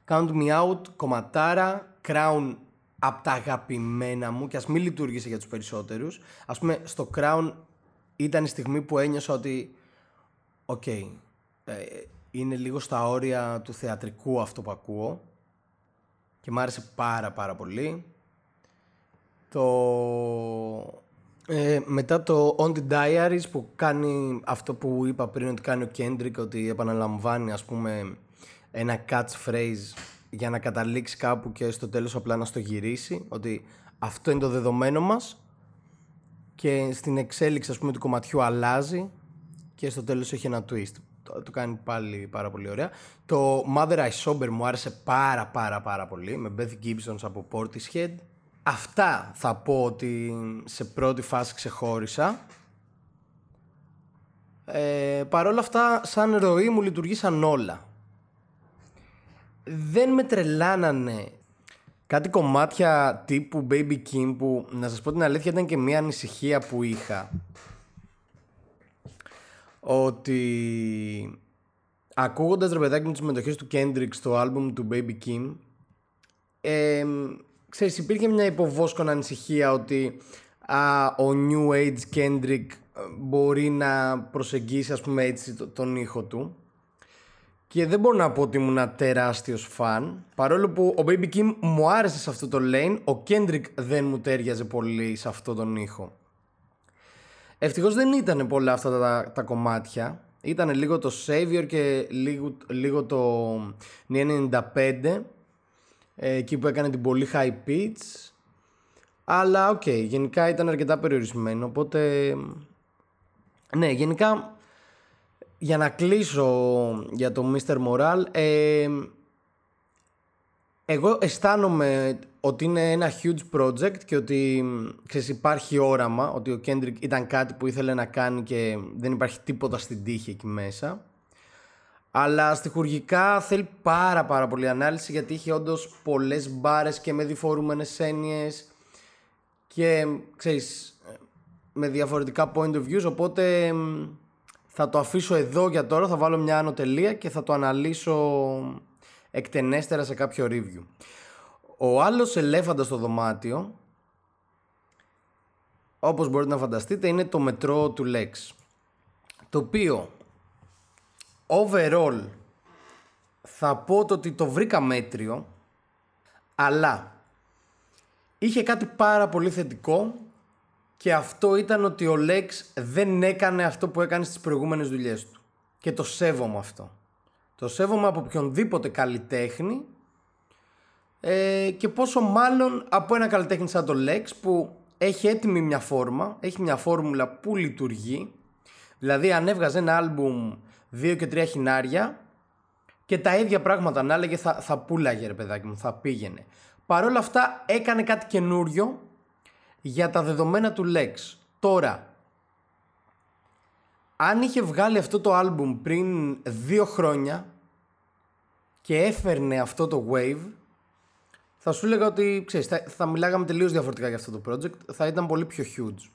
Count 0.08 0.28
Me 0.30 0.62
Out, 0.62 0.80
κομματάρα, 0.96 1.96
Crown 2.08 2.56
από 2.98 3.22
τα 3.22 3.32
αγαπημένα 3.32 4.30
μου 4.30 4.48
και 4.48 4.56
ας 4.56 4.66
μην 4.66 4.82
λειτουργήσε 4.82 5.28
για 5.28 5.36
τους 5.36 5.46
περισσότερους. 5.46 6.20
Ας 6.46 6.58
πούμε 6.58 6.80
στο 6.84 7.10
Crown 7.16 7.52
ήταν 8.16 8.44
η 8.44 8.48
στιγμή 8.48 8.82
που 8.82 8.98
ένιωσα 8.98 9.32
ότι 9.32 9.74
OK, 10.66 10.82
okay, 10.86 11.10
ε, 11.64 11.74
είναι 12.30 12.56
λίγο 12.56 12.78
στα 12.78 13.08
όρια 13.08 13.60
του 13.64 13.72
θεατρικού 13.72 14.40
αυτό 14.40 14.62
που 14.62 14.70
ακούω 14.70 15.20
και 16.40 16.50
μου 16.50 16.60
άρεσε 16.60 16.90
πάρα 16.94 17.32
πάρα 17.32 17.54
πολύ. 17.54 18.04
Το 19.48 19.62
ε, 21.46 21.80
μετά 21.84 22.22
το 22.22 22.56
Auntie 22.58 22.82
Diaries 22.90 23.42
που 23.50 23.68
κάνει 23.76 24.40
αυτό 24.44 24.74
που 24.74 25.06
είπα 25.06 25.28
πριν 25.28 25.48
ότι 25.48 25.62
κάνει 25.62 25.82
ο 25.82 25.90
Kendrick 25.98 26.34
ότι 26.38 26.68
επαναλαμβάνει 26.68 27.52
ας 27.52 27.64
πούμε 27.64 28.16
ένα 28.70 29.04
catchphrase 29.08 29.94
για 30.30 30.50
να 30.50 30.58
καταλήξει 30.58 31.16
κάπου 31.16 31.52
και 31.52 31.70
στο 31.70 31.88
τέλος 31.88 32.14
απλά 32.14 32.36
να 32.36 32.44
στο 32.44 32.58
γυρίσει 32.58 33.24
ότι 33.28 33.64
αυτό 33.98 34.30
είναι 34.30 34.40
το 34.40 34.48
δεδομένο 34.48 35.00
μας 35.00 35.42
και 36.54 36.90
στην 36.92 37.16
εξέλιξη 37.16 37.70
ας 37.70 37.78
πούμε 37.78 37.92
του 37.92 37.98
κομματιού 37.98 38.42
αλλάζει 38.42 39.10
και 39.74 39.90
στο 39.90 40.04
τέλος 40.04 40.32
έχει 40.32 40.46
ένα 40.46 40.64
twist. 40.70 40.92
Το, 41.22 41.42
το 41.42 41.50
κάνει 41.50 41.78
πάλι 41.84 42.28
πάρα 42.30 42.50
πολύ 42.50 42.68
ωραία. 42.68 42.90
Το 43.26 43.64
Mother 43.76 43.98
I 43.98 44.10
Sober 44.24 44.48
μου 44.48 44.66
άρεσε 44.66 44.90
πάρα 44.90 45.46
πάρα 45.46 45.80
πάρα 45.80 46.06
πολύ 46.06 46.36
με 46.36 46.54
Beth 46.58 46.86
Gibson 46.86 47.16
από 47.22 47.46
Portishead 47.50 48.14
Αυτά 48.62 49.30
θα 49.34 49.54
πω 49.54 49.84
ότι 49.84 50.34
σε 50.64 50.84
πρώτη 50.84 51.22
φάση 51.22 51.54
ξεχώρισα. 51.54 52.40
Ε, 54.64 55.24
Παρ' 55.28 55.46
όλα 55.46 55.60
αυτά, 55.60 56.00
σαν 56.04 56.36
ροή 56.36 56.68
μου 56.68 56.82
λειτουργήσαν 56.82 57.44
όλα. 57.44 57.86
Δεν 59.64 60.12
με 60.12 60.22
τρελάνανε 60.24 61.28
κάτι 62.06 62.28
κομμάτια 62.28 63.22
τύπου 63.26 63.66
Baby 63.70 63.98
Kim 64.12 64.34
που, 64.38 64.66
να 64.70 64.88
σας 64.88 65.00
πω 65.00 65.12
την 65.12 65.22
αλήθεια, 65.22 65.50
ήταν 65.50 65.66
και 65.66 65.76
μια 65.76 65.98
ανησυχία 65.98 66.60
που 66.60 66.82
είχα. 66.82 67.30
Ότι 69.80 71.40
ακούγοντας 72.14 72.72
ρε 72.72 72.78
παιδάκι 72.78 73.06
μου 73.06 73.12
τις 73.12 73.20
μετοχές 73.20 73.56
του 73.56 73.66
Kendrick 73.72 74.08
στο 74.10 74.36
άλμπουμ 74.36 74.72
του 74.72 74.88
Baby 74.90 75.16
Kim 75.26 75.54
ε, 76.60 77.04
ξέρεις 77.72 77.98
υπήρχε 77.98 78.28
μια 78.28 78.44
υποβόσκονα 78.44 79.12
ανησυχία 79.12 79.72
ότι 79.72 80.16
α, 80.66 81.06
ο 81.06 81.30
New 81.48 81.68
Age 81.68 82.16
Kendrick 82.16 82.66
ε, 82.70 83.00
μπορεί 83.18 83.70
να 83.70 84.18
προσεγγίσει 84.18 84.92
ας 84.92 85.00
πούμε 85.00 85.24
έτσι 85.24 85.54
τον 85.54 85.96
ήχο 85.96 86.22
του 86.22 86.56
και 87.66 87.86
δεν 87.86 88.00
μπορώ 88.00 88.16
να 88.16 88.30
πω 88.30 88.42
ότι 88.42 88.56
ήμουν 88.56 88.76
ένα 88.76 88.90
τεράστιος 88.90 89.66
φαν. 89.66 90.24
Παρόλο 90.34 90.68
που 90.70 90.94
ο 90.98 91.02
Baby 91.06 91.28
Kim 91.34 91.54
μου 91.60 91.90
άρεσε 91.90 92.18
σε 92.18 92.30
αυτό 92.30 92.48
το 92.48 92.58
lane, 92.62 92.98
ο 93.04 93.22
Kendrick 93.28 93.64
δεν 93.74 94.04
μου 94.04 94.18
τέριαζε 94.18 94.64
πολύ 94.64 95.16
σε 95.16 95.28
αυτό 95.28 95.54
τον 95.54 95.76
ήχο. 95.76 96.16
Ευτυχώς 97.58 97.94
δεν 97.94 98.12
ήταν 98.12 98.46
πολλά 98.46 98.72
αυτά 98.72 98.98
τα, 98.98 99.32
τα 99.34 99.42
κομμάτια. 99.42 100.20
Ήταν 100.40 100.70
λίγο 100.70 100.98
το 100.98 101.12
Savior 101.26 101.64
και 101.68 102.06
λίγο, 102.10 102.56
λίγο 102.66 103.04
το 103.04 103.54
95 104.12 105.22
εκεί 106.16 106.58
που 106.58 106.66
έκανε 106.66 106.90
την 106.90 107.00
πολύ 107.00 107.28
high 107.32 107.52
pitch. 107.66 108.30
Αλλά 109.24 109.70
OK, 109.70 109.82
okay, 109.84 110.04
γενικά 110.06 110.48
ήταν 110.48 110.68
αρκετά 110.68 110.98
περιορισμένο. 110.98 111.66
Οπότε. 111.66 112.32
Ναι, 113.76 113.90
γενικά 113.90 114.56
για 115.58 115.76
να 115.76 115.88
κλείσω 115.88 117.06
για 117.10 117.32
το 117.32 117.54
Mr. 117.54 117.76
Moral, 117.86 118.22
ε, 118.30 118.88
εγώ 120.84 121.18
αισθάνομαι 121.20 122.18
ότι 122.40 122.64
είναι 122.64 122.92
ένα 122.92 123.10
huge 123.22 123.58
project 123.58 124.04
και 124.04 124.16
ότι 124.16 124.64
ξέρεις, 125.08 125.28
υπάρχει 125.28 125.78
όραμα, 125.78 126.30
ότι 126.30 126.50
ο 126.50 126.60
Kendrick 126.66 126.94
ήταν 126.98 127.26
κάτι 127.26 127.54
που 127.54 127.66
ήθελε 127.66 127.94
να 127.94 128.04
κάνει 128.04 128.42
και 128.42 128.78
δεν 128.96 129.12
υπάρχει 129.12 129.40
τίποτα 129.40 129.78
στην 129.78 130.04
τύχη 130.04 130.30
εκεί 130.30 130.46
μέσα. 130.46 131.04
Αλλά 132.14 132.54
στοιχουργικά 132.54 133.40
θέλει 133.40 133.68
πάρα 133.82 134.24
πάρα 134.24 134.48
πολύ 134.48 134.68
ανάλυση 134.68 135.12
γιατί 135.12 135.34
είχε 135.34 135.52
όντως 135.52 135.94
πολλές 136.02 136.50
μπάρες 136.50 137.00
και 137.00 137.12
με 137.12 137.24
διφορούμενες 137.24 138.00
έννοιες 138.00 138.72
και 139.66 140.06
ξέρεις 140.36 140.98
με 141.72 141.88
διαφορετικά 141.88 142.52
point 142.54 142.74
of 142.74 142.84
views 142.86 143.04
οπότε 143.06 143.74
θα 144.74 144.88
το 144.88 144.98
αφήσω 144.98 145.34
εδώ 145.34 145.68
για 145.68 145.86
τώρα, 145.86 146.06
θα 146.08 146.16
βάλω 146.16 146.38
μια 146.38 146.58
άνω 146.58 146.74
και 147.18 147.30
θα 147.30 147.42
το 147.42 147.52
αναλύσω 147.52 148.82
εκτενέστερα 149.30 150.04
σε 150.04 150.14
κάποιο 150.14 150.46
review. 150.50 150.82
Ο 151.76 152.02
άλλος 152.02 152.36
ελέφαντας 152.36 152.86
στο 152.86 152.96
δωμάτιο, 152.96 153.74
όπως 155.98 156.28
μπορείτε 156.28 156.50
να 156.50 156.58
φανταστείτε, 156.58 157.08
είναι 157.08 157.24
το 157.24 157.38
μετρό 157.38 157.90
του 157.90 158.04
Lex. 158.14 158.54
Το 159.50 159.58
οποίο, 159.58 160.08
overall, 161.52 162.20
θα 163.42 163.76
πω 163.76 164.04
το 164.04 164.14
ότι 164.14 164.32
το 164.32 164.46
βρήκα 164.46 164.80
μέτριο, 164.80 165.46
αλλά 166.54 167.12
είχε 168.38 168.62
κάτι 168.62 168.86
πάρα 168.86 169.28
πολύ 169.28 169.50
θετικό 169.50 170.14
και 170.96 171.14
αυτό 171.14 171.56
ήταν 171.56 171.84
ότι 171.84 172.06
ο 172.06 172.16
Λέξ 172.16 172.72
δεν 172.74 173.22
έκανε 173.22 173.64
αυτό 173.64 173.88
που 173.88 174.00
έκανε 174.00 174.24
στις 174.24 174.40
προηγούμενες 174.40 174.88
δουλειές 174.88 175.28
του. 175.30 175.40
Και 175.78 175.92
το 175.92 176.02
σέβομαι 176.02 176.58
αυτό. 176.58 176.90
Το 177.54 177.68
σέβομαι 177.68 178.06
από 178.06 178.20
οποιονδήποτε 178.20 178.88
καλλιτέχνη 178.88 179.84
ε, 181.20 181.70
και 181.70 181.88
πόσο 181.88 182.20
μάλλον 182.20 182.86
από 182.88 183.14
ένα 183.14 183.26
καλλιτέχνη 183.26 183.68
σαν 183.68 183.84
το 183.84 183.94
Λέξ 183.94 184.34
που 184.34 184.76
έχει 184.98 185.26
έτοιμη 185.26 185.60
μια 185.60 185.78
φόρμα, 185.78 186.36
έχει 186.40 186.62
μια 186.62 186.76
φόρμουλα 186.76 187.28
που 187.28 187.56
λειτουργεί. 187.56 188.32
Δηλαδή 188.98 189.32
αν 189.32 189.48
έβγαζε 189.48 189.78
ένα 189.78 189.96
άλμπουμ 189.96 190.54
δύο 190.94 191.14
και 191.14 191.26
τρία 191.26 191.44
χινάρια 191.44 192.20
και 193.06 193.18
τα 193.18 193.36
ίδια 193.36 193.60
πράγματα 193.60 194.02
να 194.02 194.14
έλεγε 194.14 194.36
θα, 194.36 194.54
θα 194.54 194.78
πουλάγε 194.78 195.26
ρε 195.26 195.34
παιδάκι 195.34 195.66
μου, 195.66 195.76
θα 195.76 195.92
πήγαινε. 195.94 196.46
Παρ' 196.86 197.04
όλα 197.04 197.18
αυτά 197.18 197.62
έκανε 197.66 198.02
κάτι 198.02 198.26
καινούριο 198.26 199.00
για 199.80 200.10
τα 200.10 200.22
δεδομένα 200.22 200.72
του 200.72 200.92
Lex. 200.96 201.14
Τώρα, 201.58 202.14
αν 204.16 204.42
είχε 204.42 204.62
βγάλει 204.62 204.98
αυτό 204.98 205.20
το 205.20 205.34
άλμπουμ 205.34 205.82
πριν 205.82 206.36
δύο 206.42 206.84
χρόνια 206.84 207.46
και 208.80 209.02
έφερνε 209.02 209.60
αυτό 209.60 209.86
το 209.86 210.06
wave, 210.12 210.50
θα 211.56 211.72
σου 211.72 211.86
έλεγα 211.86 212.06
ότι 212.06 212.44
ξέρεις, 212.46 212.66
θα, 212.66 212.84
θα 212.86 213.06
μιλάγαμε 213.06 213.44
τελείως 213.44 213.72
διαφορετικά 213.72 214.08
για 214.08 214.16
αυτό 214.16 214.30
το 214.30 214.50
project, 214.50 214.92
θα 214.92 215.06
ήταν 215.06 215.26
πολύ 215.26 215.44
πιο 215.44 215.64
huge. 215.64 216.10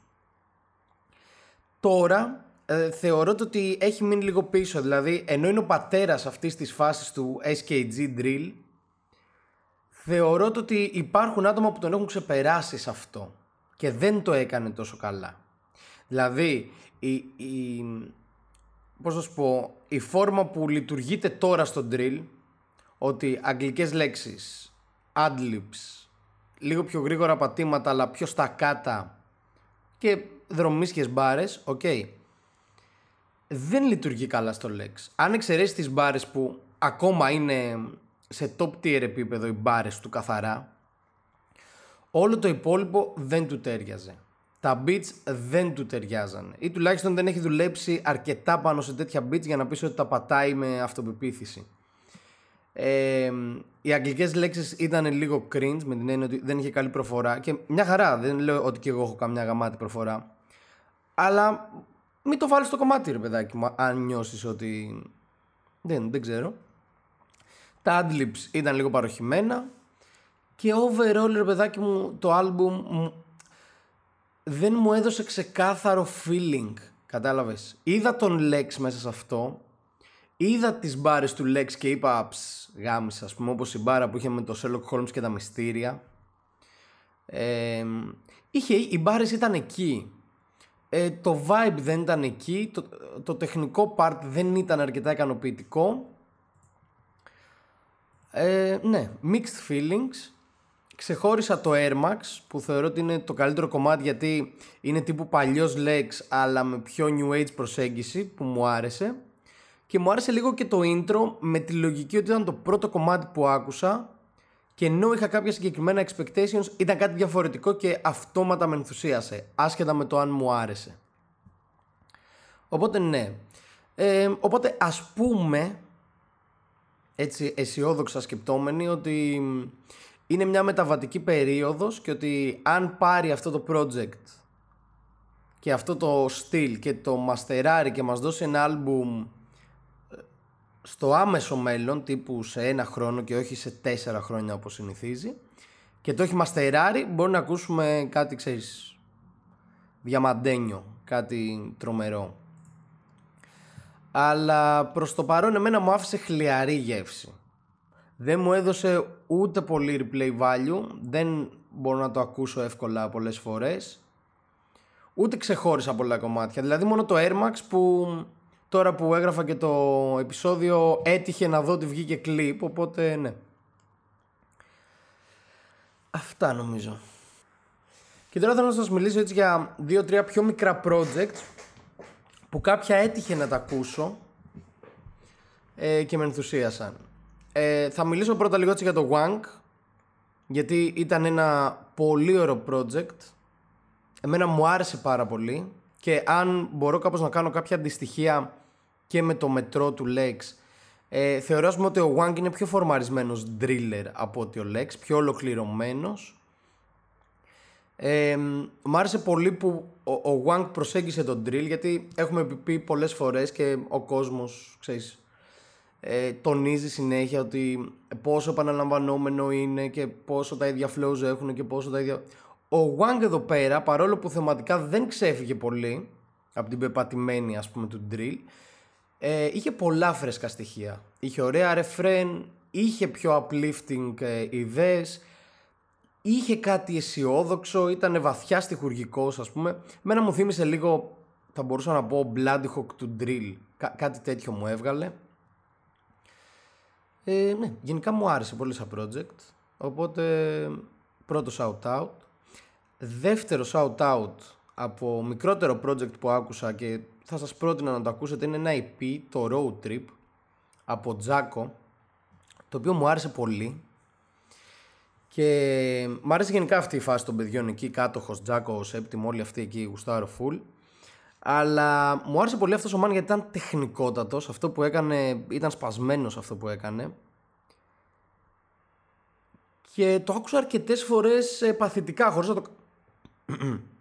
Τώρα 1.80 2.46
ε, 2.70 2.92
θεωρώ 2.92 3.36
ότι 3.42 3.78
έχει 3.82 4.04
μείνει 4.04 4.24
λίγο 4.24 4.44
πίσω, 4.44 4.82
δηλαδή 4.82 5.24
ενώ 5.28 5.48
είναι 5.48 5.60
ο 5.60 5.66
πατέρας 5.66 6.26
αυτής 6.26 6.56
της 6.56 6.72
φάσης 6.74 7.12
του 7.12 7.42
SKG 7.44 8.20
Drill, 8.20 8.52
θεωρώ 9.90 10.52
ότι 10.58 10.92
υπάρχουν 10.94 11.46
άτομα 11.46 11.72
που 11.72 11.80
τον 11.80 11.94
έχουν 11.94 12.06
ξεπεράσει 12.06 12.78
σε 12.78 12.90
αυτό 12.90 13.34
και 13.76 13.92
δεν 13.92 14.22
το 14.22 14.34
έκανε 14.34 14.70
τόσο 14.70 14.98
καλά. 14.98 15.40
Δηλαδή, 16.08 16.72
η, 17.00 17.14
η, 17.36 17.84
πώς 19.02 19.16
να 19.16 19.22
σου 19.22 19.34
πω, 19.34 19.76
η 19.88 20.00
φόρμα 20.00 20.46
που 20.46 20.70
λειτουργείται 20.70 21.30
τώρα 21.30 21.66
στο 21.66 21.88
drill, 21.92 22.24
ότι 22.98 23.40
αγγλικές 23.44 23.94
λέξεις, 23.94 24.74
adlibs, 25.14 26.08
λίγο 26.60 26.84
πιο 26.84 27.02
γρήγορα 27.02 27.38
πατήματα 27.38 27.90
αλλά 27.90 28.08
πιο 28.08 28.26
στακάτα 28.26 29.22
και 29.98 30.24
δρομίσιες 30.48 31.10
μπάρες, 31.10 31.62
οκ. 31.66 31.82
Δεν 33.48 33.84
λειτουργεί 33.84 34.28
καλά 34.28 34.54
στο 34.54 34.70
Lex. 34.80 35.08
Αν 35.16 35.34
εξαιρέσεις 35.34 35.76
τις 35.76 35.90
μπάρες 35.90 36.28
που 36.28 36.62
ακόμα 36.78 37.32
είναι 37.32 37.80
σε 38.30 38.56
top 38.58 38.70
tier 38.70 39.02
επίπεδο 39.02 39.48
οι 39.48 39.52
μπάρες 39.52 40.00
του 40.00 40.10
καθαρά, 40.10 40.78
Όλο 42.12 42.40
το 42.40 42.48
υπόλοιπο 42.48 43.14
δεν 43.16 43.48
του 43.48 43.60
ταίριαζε. 43.60 44.16
Τα 44.60 44.84
beats 44.88 45.14
δεν 45.26 45.74
του 45.74 45.86
ταιριάζανε. 45.86 46.54
Ή 46.60 46.70
τουλάχιστον 46.70 47.16
δεν 47.16 47.28
έχει 47.28 47.40
δουλέψει 47.40 48.02
αρκετά 48.04 48.60
πάνω 48.60 48.82
σε 48.82 48.94
τέτοια 48.94 49.28
beats 49.32 49.46
για 49.46 49.58
να 49.58 49.68
πεις 49.68 49.84
ότι 49.84 49.96
τα 49.96 50.06
πατάει 50.06 50.54
με 50.54 50.82
αυτοπεποίθηση. 50.82 51.68
Ε, 52.74 53.32
οι 53.82 53.94
αγγλικές 53.94 54.36
λέξεις 54.36 54.72
ήταν 54.72 55.06
λίγο 55.06 55.48
cringe 55.54 55.84
με 55.86 55.96
την 55.96 56.10
έννοια 56.10 56.26
ότι 56.26 56.42
δεν 56.44 56.58
είχε 56.58 56.70
καλή 56.70 56.90
προφορά 56.90 57.40
και 57.40 57.56
μια 57.68 57.86
χαρά, 57.86 58.18
δεν 58.18 58.40
λέω 58.40 58.64
ότι 58.64 58.80
και 58.80 58.90
εγώ 58.90 59.02
έχω 59.02 59.16
καμιά 59.16 59.44
γαμάτη 59.44 59.78
προφορά 59.78 60.36
αλλά 61.14 61.70
μην 62.28 62.40
το 62.40 62.48
βάλεις 62.48 62.68
στο 62.68 62.78
κομμάτι 62.78 63.12
ρε 63.12 63.20
παιδάκι 63.20 63.58
μου 63.58 63.74
αν 63.76 64.06
νιώσεις 64.06 64.46
ότι 64.46 65.04
δεν, 65.82 66.12
δεν 66.12 66.22
ξέρω 66.22 66.54
τα 67.82 68.08
adlibs 68.08 68.52
ήταν 68.52 68.76
λίγο 68.76 68.90
παροχημένα 68.90 69.66
και 70.56 70.74
overall 70.74 71.32
ρε 71.34 71.44
παιδάκι 71.44 71.80
μου 71.80 72.16
το 72.20 72.38
album 72.38 73.12
δεν 74.50 74.74
μου 74.80 74.94
έδωσε 74.94 75.24
ξεκάθαρο 75.24 76.08
feeling. 76.26 76.74
Κατάλαβες. 77.06 77.78
Είδα 77.84 78.16
τον 78.16 78.52
Lex 78.54 78.76
μέσα 78.78 79.00
σε 79.00 79.08
αυτό. 79.08 79.62
Είδα 80.38 80.74
τις 80.74 80.98
μπάρες 80.98 81.34
του 81.34 81.54
Lex 81.56 81.72
και 81.72 81.90
είπα 81.90 82.28
ψ, 82.28 82.70
γάμισα 82.78 83.26
ας 83.26 83.36
πούμε 83.36 83.52
όπως 83.52 83.74
η 83.74 83.80
μπάρα 83.80 84.10
που 84.10 84.18
είχε 84.18 84.30
με 84.30 84.42
το 84.42 84.60
Sherlock 84.64 84.98
Holmes 84.98 85.12
και 85.12 85.22
τα 85.22 85.30
μυστήρια. 85.30 86.04
Ε, 87.26 87.86
είχε, 88.52 88.74
οι 88.76 89.00
μπάρες 89.02 89.32
ήταν 89.32 89.54
εκεί. 89.54 90.12
Ε, 90.90 91.10
το 91.10 91.42
vibe 91.48 91.78
δεν 91.78 92.02
ήταν 92.02 92.24
εκεί. 92.24 92.70
Το, 92.74 92.84
το 93.24 93.36
τεχνικό 93.36 93.96
part 93.98 94.18
δεν 94.24 94.56
ήταν 94.56 94.80
αρκετά 94.80 95.12
ικανοποιητικό. 95.12 96.06
Ε, 98.32 98.78
ναι, 98.82 99.10
mixed 99.24 99.72
feelings. 99.72 100.32
Ξεχώρισα 100.96 101.62
το 101.62 101.72
Air 101.74 101.94
Max 101.94 102.18
που 102.48 102.60
θεωρώ 102.60 102.88
ότι 102.88 103.00
είναι 103.00 103.20
το 103.20 103.34
καλύτερο 103.34 103.68
κομμάτι 103.68 104.04
γιατί 104.04 104.54
είναι 104.82 105.02
τύπου 105.02 105.30
παλιός 105.30 105.76
Lex 105.78 106.08
αλλά 106.30 106.64
με 106.64 106.78
πιο 106.78 107.08
New 107.10 107.34
Age 107.34 107.56
προσέγγιση 107.56 108.26
που 108.26 108.44
μου 108.44 108.68
άρεσε. 108.68 109.16
Και 109.88 110.00
μου 110.00 110.12
άρεσε 110.12 110.32
λίγο 110.32 110.54
και 110.54 110.66
το 110.66 110.80
intro 110.84 111.36
με 111.40 111.60
τη 111.60 111.74
λογική 111.74 112.18
ότι 112.18 112.30
ήταν 112.30 112.46
το 112.46 112.54
πρώτο 112.54 112.90
κομμάτι 112.90 113.28
που 113.34 113.48
άκουσα 113.48 114.17
και 114.78 114.86
ενώ 114.86 115.14
είχα 115.14 115.28
κάποια 115.28 115.52
συγκεκριμένα 115.52 116.06
expectations 116.08 116.66
ήταν 116.78 116.98
κάτι 116.98 117.14
διαφορετικό 117.14 117.74
και 117.74 118.00
αυτόματα 118.04 118.68
με 118.68 118.76
ενθουσίασε 118.76 119.46
άσχετα 119.56 119.94
με 119.94 120.06
το 120.06 120.20
αν 120.20 120.30
μου 120.30 120.52
άρεσε. 120.52 120.98
Οπότε 122.70 123.00
ναι. 123.00 123.34
Ε, 123.96 124.30
οπότε 124.40 124.78
ας 124.80 125.12
πούμε 125.16 125.80
έτσι 127.16 127.54
αισιόδοξα 127.58 128.22
σκεπτόμενοι 128.22 128.88
ότι 128.88 129.42
είναι 130.28 130.46
μια 130.46 130.64
μεταβατική 130.64 131.20
περίοδος 131.20 132.00
και 132.00 132.12
ότι 132.12 132.60
αν 132.64 132.98
πάρει 132.98 133.32
αυτό 133.32 133.52
το 133.52 133.64
project 133.68 134.40
και 135.60 135.72
αυτό 135.72 135.96
το 135.96 136.26
στυλ 136.30 136.80
και 136.80 136.94
το 136.94 137.16
μαστεράρει 137.16 137.92
και 137.92 138.04
μας 138.04 138.20
δώσει 138.20 138.44
ένα 138.44 138.64
άλμπουμ 138.64 139.20
ε, 139.22 139.28
στο 140.90 141.14
άμεσο 141.14 141.56
μέλλον 141.56 142.04
τύπου 142.04 142.44
σε 142.44 142.68
ένα 142.68 142.86
χρόνο 142.86 143.22
και 143.22 143.36
όχι 143.36 143.56
σε 143.56 143.72
τέσσερα 143.72 144.22
χρόνια 144.22 144.54
όπως 144.54 144.74
συνηθίζει 144.74 145.34
και 146.02 146.14
το 146.14 146.24
έχει 146.24 146.36
μαστεράρει 146.36 147.06
μπορεί 147.06 147.32
να 147.32 147.38
ακούσουμε 147.38 148.08
κάτι 148.12 148.36
ξέρεις 148.36 148.98
διαμαντένιο, 150.02 150.84
κάτι 151.04 151.74
τρομερό 151.78 152.36
αλλά 154.12 154.86
προς 154.86 155.16
το 155.16 155.24
παρόν 155.24 155.56
εμένα 155.56 155.80
μου 155.80 155.92
άφησε 155.92 156.18
χλιαρή 156.18 156.76
γεύση 156.76 157.34
δεν 158.16 158.40
μου 158.40 158.54
έδωσε 158.54 159.06
ούτε 159.28 159.62
πολύ 159.62 160.10
replay 160.12 160.40
value 160.40 160.88
δεν 161.02 161.50
μπορώ 161.70 161.98
να 161.98 162.12
το 162.12 162.20
ακούσω 162.20 162.62
εύκολα 162.62 163.10
πολλές 163.10 163.40
φορές 163.40 164.02
ούτε 165.18 165.38
ξεχώρισα 165.38 165.96
πολλά 165.96 166.18
κομμάτια. 166.18 166.62
Δηλαδή 166.62 166.86
μόνο 166.86 167.06
το 167.06 167.16
Air 167.18 167.32
Max 167.32 167.54
που 167.70 168.08
τώρα 168.70 168.96
που 168.96 169.16
έγραφα 169.16 169.46
και 169.46 169.56
το 169.56 170.16
επεισόδιο 170.20 171.02
έτυχε 171.06 171.48
να 171.48 171.62
δω 171.62 171.74
ότι 171.74 171.86
βγήκε 171.86 172.16
κλιπ, 172.16 172.64
οπότε 172.64 173.16
ναι. 173.16 173.34
Αυτά 176.12 176.54
νομίζω. 176.54 176.98
Και 178.30 178.40
τώρα 178.40 178.54
θέλω 178.56 178.68
να 178.68 178.74
σας 178.74 178.90
μιλήσω 178.90 179.20
έτσι 179.20 179.34
για 179.34 179.76
δύο-τρία 179.78 180.24
πιο 180.24 180.44
μικρά 180.44 180.82
projects 180.84 181.42
που 182.50 182.62
κάποια 182.62 182.96
έτυχε 182.96 183.36
να 183.36 183.48
τα 183.48 183.56
ακούσω 183.56 184.18
ε, 185.76 186.04
και 186.04 186.18
με 186.18 186.24
ενθουσίασαν. 186.24 186.98
Ε, 187.52 187.90
θα 187.90 188.06
μιλήσω 188.06 188.36
πρώτα 188.36 188.58
λίγο 188.58 188.72
έτσι 188.72 188.84
για 188.84 188.94
το 188.94 189.10
Wank 189.12 189.40
γιατί 190.48 190.94
ήταν 190.96 191.26
ένα 191.26 191.78
πολύ 191.96 192.38
ωραίο 192.38 192.64
project 192.70 193.16
Εμένα 194.22 194.48
μου 194.48 194.68
άρεσε 194.68 194.98
πάρα 194.98 195.26
πολύ 195.26 195.72
και 196.00 196.24
αν 196.26 196.70
μπορώ 196.72 197.00
κάπως 197.00 197.22
να 197.22 197.30
κάνω 197.30 197.50
κάποια 197.50 197.78
αντιστοιχεία 197.78 198.54
και 199.08 199.22
με 199.24 199.34
το 199.34 199.50
μετρό 199.50 199.94
του 199.94 200.06
Lex. 200.18 200.36
Ε, 201.10 201.40
θεωρώ 201.40 201.74
ότι 201.80 202.00
ο 202.00 202.16
Wang 202.20 202.38
είναι 202.38 202.52
πιο 202.52 202.66
φορμαρισμένος 202.66 203.46
driller 203.62 204.06
από 204.14 204.42
ότι 204.42 204.60
ο 204.60 204.66
Lex, 204.76 204.88
πιο 205.00 205.18
ολοκληρωμένος. 205.18 206.38
Ε, 207.96 208.38
μ' 208.82 208.96
άρεσε 208.96 209.18
πολύ 209.18 209.52
που 209.52 209.86
ο, 210.04 210.12
ο 210.12 210.44
Wang 210.48 210.70
προσέγγισε 210.74 211.24
τον 211.24 211.44
drill 211.46 211.66
γιατί 211.66 212.08
έχουμε 212.16 212.44
πει 212.44 212.80
πολλές 212.80 213.14
φορές 213.14 213.52
και 213.52 213.78
ο 213.88 214.02
κόσμος 214.02 214.78
ξέρεις, 214.80 215.20
ε, 216.00 216.32
τονίζει 216.34 216.90
συνέχεια 216.90 217.42
ότι 217.42 217.94
πόσο 218.22 218.52
επαναλαμβανόμενο 218.52 219.52
είναι 219.52 219.88
και 219.88 220.08
πόσο 220.08 220.58
τα 220.58 220.68
ίδια 220.68 220.90
flows 220.96 221.22
έχουν 221.22 221.54
και 221.54 221.64
πόσο 221.64 221.90
τα 221.90 222.00
ίδια... 222.00 222.24
Ο 222.70 222.78
Wang 222.98 223.22
εδώ 223.22 223.40
πέρα, 223.40 223.82
παρόλο 223.82 224.18
που 224.18 224.30
θεματικά 224.30 224.80
δεν 224.80 225.08
ξέφυγε 225.08 225.56
πολύ 225.56 226.10
από 226.54 226.70
την 226.70 226.80
πεπατημένη 226.80 227.58
ας 227.58 227.70
πούμε 227.70 227.88
του 227.88 228.02
drill, 228.12 228.38
ε, 229.20 229.46
είχε 229.54 229.72
πολλά 229.72 230.14
φρέσκα 230.14 230.48
στοιχεία. 230.48 231.04
Είχε 231.20 231.42
ωραία 231.42 231.74
ρεφρέν, 231.74 232.46
είχε 232.72 233.08
πιο 233.08 233.48
uplifting 233.48 234.14
ε, 234.22 234.48
ιδέες, 234.50 235.22
είχε 236.22 236.56
κάτι 236.56 236.98
αισιόδοξο, 236.98 237.90
ήταν 237.90 238.22
βαθιά 238.22 238.62
στοιχουργικός 238.62 239.40
ας 239.40 239.52
πούμε. 239.52 239.80
Μένα 240.02 240.22
μου 240.22 240.34
θύμισε 240.34 240.66
λίγο, 240.66 241.18
θα 241.54 241.64
μπορούσα 241.64 241.94
να 241.94 242.04
πω, 242.04 242.34
Bloody 242.36 242.66
Hawk 242.76 242.94
του 242.96 243.16
drill. 243.20 243.56
κάτι 243.96 244.20
τέτοιο 244.20 244.52
μου 244.52 244.68
έβγαλε. 244.68 245.12
Ε, 247.24 247.56
ναι, 247.60 247.74
γενικά 247.82 248.12
μου 248.12 248.30
άρεσε 248.30 248.56
πολύ 248.56 248.74
σαν 248.74 248.88
project. 248.96 249.36
Οπότε 249.78 250.70
πρώτο 251.26 251.52
shout 251.58 252.00
out. 252.00 252.10
Δεύτερο 252.98 253.66
shout 253.74 253.96
out 253.96 254.34
από 254.74 255.24
μικρότερο 255.24 255.80
project 255.86 256.20
που 256.20 256.30
άκουσα 256.30 256.74
και 256.74 257.00
θα 257.30 257.38
σας 257.38 257.56
πρότεινα 257.56 257.92
να 257.92 258.02
το 258.02 258.10
ακούσετε. 258.10 258.46
Είναι 258.46 258.56
ένα 258.56 258.72
EP, 258.74 259.20
το 259.30 259.48
Road 259.52 259.88
Trip 259.88 260.04
από 260.86 261.16
Τζάκο 261.16 261.76
το 262.70 262.78
οποίο 262.78 262.94
μου 262.94 263.08
άρεσε 263.08 263.30
πολύ. 263.30 263.82
Και 265.28 266.10
μου 266.22 266.34
άρεσε 266.34 266.52
γενικά 266.52 266.78
αυτή 266.78 266.96
η 266.96 267.00
φάση 267.00 267.26
των 267.26 267.36
παιδιών 267.36 267.68
εκεί, 267.68 267.90
κάτοχος, 267.90 268.42
Τζάκος, 268.42 268.88
Σέπτιμ, 268.88 269.26
όλοι 269.26 269.42
αυτοί 269.42 269.62
εκεί, 269.62 269.84
γουστάρω 269.84 270.30
full. 270.40 270.60
Αλλά 271.40 272.22
μου 272.26 272.40
άρεσε 272.40 272.58
πολύ 272.58 272.74
αυτός 272.74 272.94
ο 272.94 272.98
Μάν 272.98 273.12
γιατί 273.12 273.26
ήταν 273.26 273.48
τεχνικότατος, 273.52 274.50
αυτό 274.50 274.70
που 274.70 274.84
έκανε, 274.84 275.46
ήταν 275.50 275.72
σπασμένος 275.72 276.38
αυτό 276.38 276.56
που 276.56 276.68
έκανε. 276.68 277.14
Και 279.94 280.20
το 280.24 280.34
άκουσα 280.34 280.58
αρκετές 280.58 281.04
φορές 281.04 281.62
ε, 281.62 281.74
παθητικά 281.74 282.32
χωρίς 282.32 282.50
να 282.50 282.56
το 282.56 282.64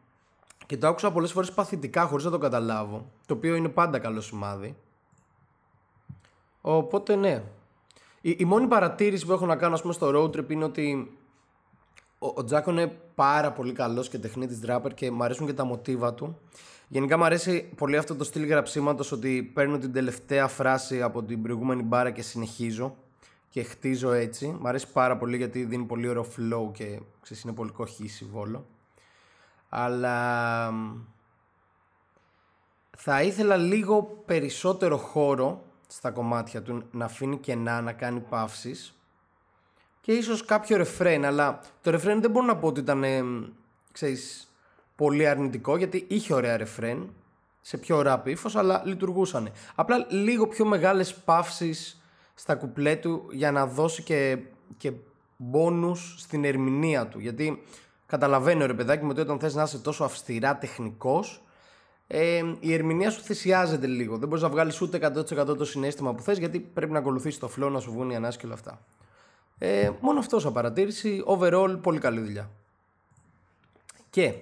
και 0.66 0.76
το 0.76 0.86
άκουσα 0.86 1.12
πολλές 1.12 1.32
φορές 1.32 1.52
παθητικά 1.52 2.06
χωρίς 2.06 2.24
να 2.24 2.30
το 2.30 2.38
καταλάβω. 2.38 3.10
Το 3.26 3.34
οποίο 3.34 3.54
είναι 3.54 3.68
πάντα 3.68 3.98
καλό 3.98 4.20
σημάδι. 4.20 4.76
Οπότε 6.60 7.16
ναι. 7.16 7.42
Η, 8.20 8.36
η 8.38 8.44
μόνη 8.44 8.66
παρατήρηση 8.66 9.26
που 9.26 9.32
έχω 9.32 9.46
να 9.46 9.56
κάνω 9.56 9.74
ας 9.74 9.80
πούμε, 9.80 9.92
στο 9.92 10.10
road 10.14 10.36
trip 10.36 10.50
είναι 10.50 10.64
ότι 10.64 11.16
ο, 12.18 12.32
ο 12.34 12.44
Τζάκο 12.44 12.70
είναι 12.70 12.86
πάρα 13.14 13.52
πολύ 13.52 13.72
καλός 13.72 14.08
και 14.08 14.18
τεχνίτης 14.18 14.60
rapper 14.66 14.94
και 14.94 15.10
μου 15.10 15.24
αρέσουν 15.24 15.46
και 15.46 15.52
τα 15.52 15.64
μοτίβα 15.64 16.14
του. 16.14 16.38
Γενικά 16.88 17.16
μου 17.16 17.24
αρέσει 17.24 17.68
πολύ 17.76 17.96
αυτό 17.96 18.14
το 18.14 18.24
στυλ 18.24 18.46
γραψίματος 18.46 19.12
ότι 19.12 19.42
παίρνω 19.42 19.78
την 19.78 19.92
τελευταία 19.92 20.48
φράση 20.48 21.02
από 21.02 21.22
την 21.22 21.42
προηγούμενη 21.42 21.82
μπάρα 21.82 22.10
και 22.10 22.22
συνεχίζω 22.22 22.96
και 23.48 23.62
χτίζω 23.62 24.12
έτσι. 24.12 24.56
Μ' 24.60 24.66
αρέσει 24.66 24.92
πάρα 24.92 25.16
πολύ 25.16 25.36
γιατί 25.36 25.64
δίνει 25.64 25.84
πολύ 25.84 26.08
ωραίο 26.08 26.26
flow 26.36 26.72
και 26.72 27.00
ξέρεις, 27.20 27.42
είναι 27.42 27.52
πολύ 27.52 27.70
κοχύση 27.70 28.24
βόλο 28.24 28.66
αλλά 29.78 30.72
θα 32.96 33.22
ήθελα 33.22 33.56
λίγο 33.56 34.22
περισσότερο 34.26 34.96
χώρο 34.96 35.64
στα 35.86 36.10
κομμάτια 36.10 36.62
του 36.62 36.82
να 36.90 37.04
αφήνει 37.04 37.38
κενά, 37.38 37.80
να 37.80 37.92
κάνει 37.92 38.20
παύσεις 38.20 38.94
και 40.00 40.12
ίσως 40.12 40.44
κάποιο 40.44 40.76
ρεφρέν, 40.76 41.24
αλλά 41.24 41.60
το 41.82 41.90
ρεφρέν 41.90 42.20
δεν 42.20 42.30
μπορώ 42.30 42.46
να 42.46 42.56
πω 42.56 42.66
ότι 42.66 42.80
ήταν, 42.80 43.04
ξέρεις, 43.92 44.52
πολύ 44.96 45.26
αρνητικό 45.26 45.76
γιατί 45.76 46.04
είχε 46.08 46.34
ωραία 46.34 46.56
ρεφρέν 46.56 47.12
σε 47.60 47.78
πιο 47.78 48.02
ράπ 48.02 48.26
ύφος, 48.26 48.56
αλλά 48.56 48.82
λειτουργούσαν. 48.84 49.52
Απλά 49.74 50.06
λίγο 50.08 50.46
πιο 50.46 50.64
μεγάλες 50.64 51.14
παύσεις 51.14 52.02
στα 52.34 52.54
κουπλέ 52.54 52.96
του 52.96 53.26
για 53.30 53.52
να 53.52 53.66
δώσει 53.66 54.02
και, 54.02 54.38
και 54.76 54.92
μπόνους 55.36 56.14
στην 56.18 56.44
ερμηνεία 56.44 57.06
του, 57.06 57.18
γιατί 57.18 57.62
Καταλαβαίνω 58.06 58.66
ρε 58.66 58.74
παιδάκι 58.74 59.04
μου 59.04 59.10
ότι 59.10 59.20
όταν 59.20 59.38
θες 59.38 59.54
να 59.54 59.62
είσαι 59.62 59.78
τόσο 59.78 60.04
αυστηρά 60.04 60.56
τεχνικός 60.56 61.42
ε, 62.06 62.42
η 62.60 62.72
ερμηνεία 62.72 63.10
σου 63.10 63.20
θυσιάζεται 63.22 63.86
λίγο. 63.86 64.18
Δεν 64.18 64.28
μπορείς 64.28 64.42
να 64.42 64.48
βγάλεις 64.48 64.80
ούτε 64.80 65.12
100% 65.14 65.56
το 65.56 65.64
συνέστημα 65.64 66.14
που 66.14 66.22
θες 66.22 66.38
γιατί 66.38 66.60
πρέπει 66.60 66.92
να 66.92 66.98
ακολουθήσει 66.98 67.40
το 67.40 67.50
flow, 67.56 67.70
να 67.70 67.80
σου 67.80 67.92
βγουν 67.92 68.10
οι 68.10 68.16
ανάσκε 68.16 68.40
και 68.40 68.46
όλα 68.46 68.54
αυτά. 68.54 68.80
Ε, 69.58 69.90
μόνο 70.00 70.18
αυτό 70.18 70.38
σαν 70.38 70.52
παρατήρηση. 70.52 71.24
Overall, 71.26 71.78
πολύ 71.82 71.98
καλή 71.98 72.20
δουλειά. 72.20 72.50
Και 74.10 74.34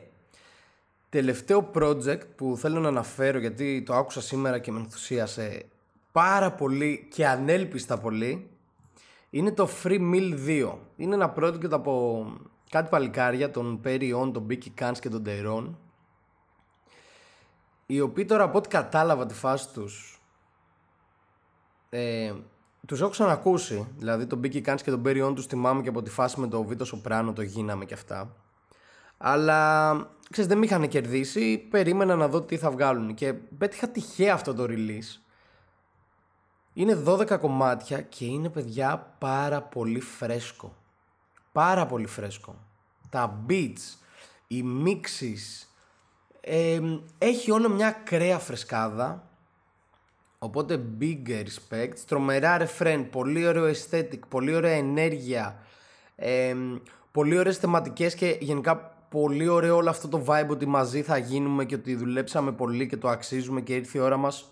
τελευταίο 1.09 1.71
project 1.75 2.21
που 2.37 2.57
θέλω 2.57 2.81
να 2.81 2.89
αναφέρω 2.89 3.39
γιατί 3.39 3.83
το 3.83 3.95
άκουσα 3.95 4.21
σήμερα 4.21 4.59
και 4.59 4.73
με 4.73 4.79
ενθουσίασε 4.79 5.67
πάρα 6.13 6.53
πολύ 6.53 7.09
και 7.11 7.27
ανέλπιστα 7.27 7.99
πολύ 7.99 8.49
είναι 9.31 9.53
το 9.53 9.69
Free 9.83 10.15
Mill 10.15 10.47
2. 10.47 10.73
Είναι 10.97 11.15
ένα 11.15 11.35
project 11.39 11.71
από 11.71 12.27
κάτι 12.75 12.89
παλικάρια, 12.89 13.51
τον 13.51 13.81
Perry 13.85 14.31
τον 14.33 14.43
Μπίκι 14.43 14.71
Κάνς 14.71 15.01
και 15.01 15.09
τον 15.09 15.23
Τερόν 15.23 15.79
οι 17.87 18.01
οποίοι 18.01 18.25
τώρα 18.25 18.43
από 18.43 18.59
ό,τι 18.59 18.69
κατάλαβα 18.69 19.27
τη 19.27 19.35
φάση 19.35 19.73
τους 19.73 20.21
ε, 21.91 22.33
τους 22.87 23.01
έχω 23.01 23.11
ξανακούσει. 23.11 23.87
Δηλαδή 23.99 24.27
τον 24.27 24.39
Μπίκι 24.39 24.61
Κάνς 24.61 24.83
και 24.83 24.91
τον 24.91 25.03
Perry 25.05 25.29
On 25.29 25.35
τους 25.35 25.47
θυμάμαι 25.47 25.83
και 25.83 25.89
από 25.89 26.03
τη 26.03 26.11
φάση 26.11 26.41
με 26.41 26.49
το 26.49 26.65
Βίτο 26.65 26.85
Σοπράνο 26.85 27.33
το 27.33 27.43
γίναμε 27.43 27.85
και 27.85 27.95
αυτά. 27.95 28.37
Αλλά 29.19 29.93
ξέρεις 30.31 30.49
δεν 30.51 30.59
με 30.59 30.65
είχαν 30.65 30.89
κερδίσει. 30.89 31.59
Περίμενα 31.59 32.17
να 32.17 32.29
δω 32.29 32.43
τι 32.43 32.57
θα 32.57 32.71
βγάλουν. 32.71 33.15
Και 33.15 33.33
πέτυχα 33.33 33.89
τυχαία 33.89 34.35
αυτό 34.35 34.55
το 34.55 34.65
release. 34.69 35.21
Είναι 36.73 37.03
12 37.07 37.39
κομμάτια 37.41 38.01
και 38.01 38.25
είναι 38.25 38.49
παιδιά 38.49 39.15
πάρα 39.19 39.63
πολύ 39.63 40.01
φρέσκο 40.01 40.75
πάρα 41.55 41.87
πολύ 41.87 42.07
φρέσκο. 42.07 42.57
Τα 43.11 43.45
beats, 43.49 43.99
οι 44.47 44.65
mixes, 44.85 45.67
έχει 47.19 47.51
όλο 47.51 47.69
μια 47.69 47.91
κρέα 47.91 48.39
φρεσκάδα. 48.39 49.29
Οπότε 50.39 50.85
big 51.01 51.29
respect, 51.29 51.99
τρομερά 52.07 52.67
refrain, 52.67 53.07
πολύ 53.11 53.47
ωραίο 53.47 53.73
aesthetic, 53.73 54.19
πολύ 54.29 54.55
ωραία 54.55 54.73
ενέργεια, 54.73 55.59
πολύ 57.13 57.39
ωραίες 57.39 57.59
θεματικές 57.59 58.15
και 58.15 58.39
γενικά 58.41 58.77
πολύ 59.09 59.49
ωραίο 59.49 59.77
όλο 59.77 59.91
αυτό 59.91 60.09
το 60.09 60.25
vibe 60.27 60.49
ότι 60.49 60.67
μαζί 60.67 61.03
θα 61.03 61.17
γίνουμε 61.17 61.65
και 61.65 61.75
ότι 61.75 61.95
δουλέψαμε 61.95 62.53
πολύ 62.53 62.87
και 62.87 62.97
το 62.97 63.09
αξίζουμε 63.09 63.61
και 63.61 63.75
ήρθε 63.75 63.99
η 63.99 64.01
ώρα 64.01 64.17
μας. 64.17 64.51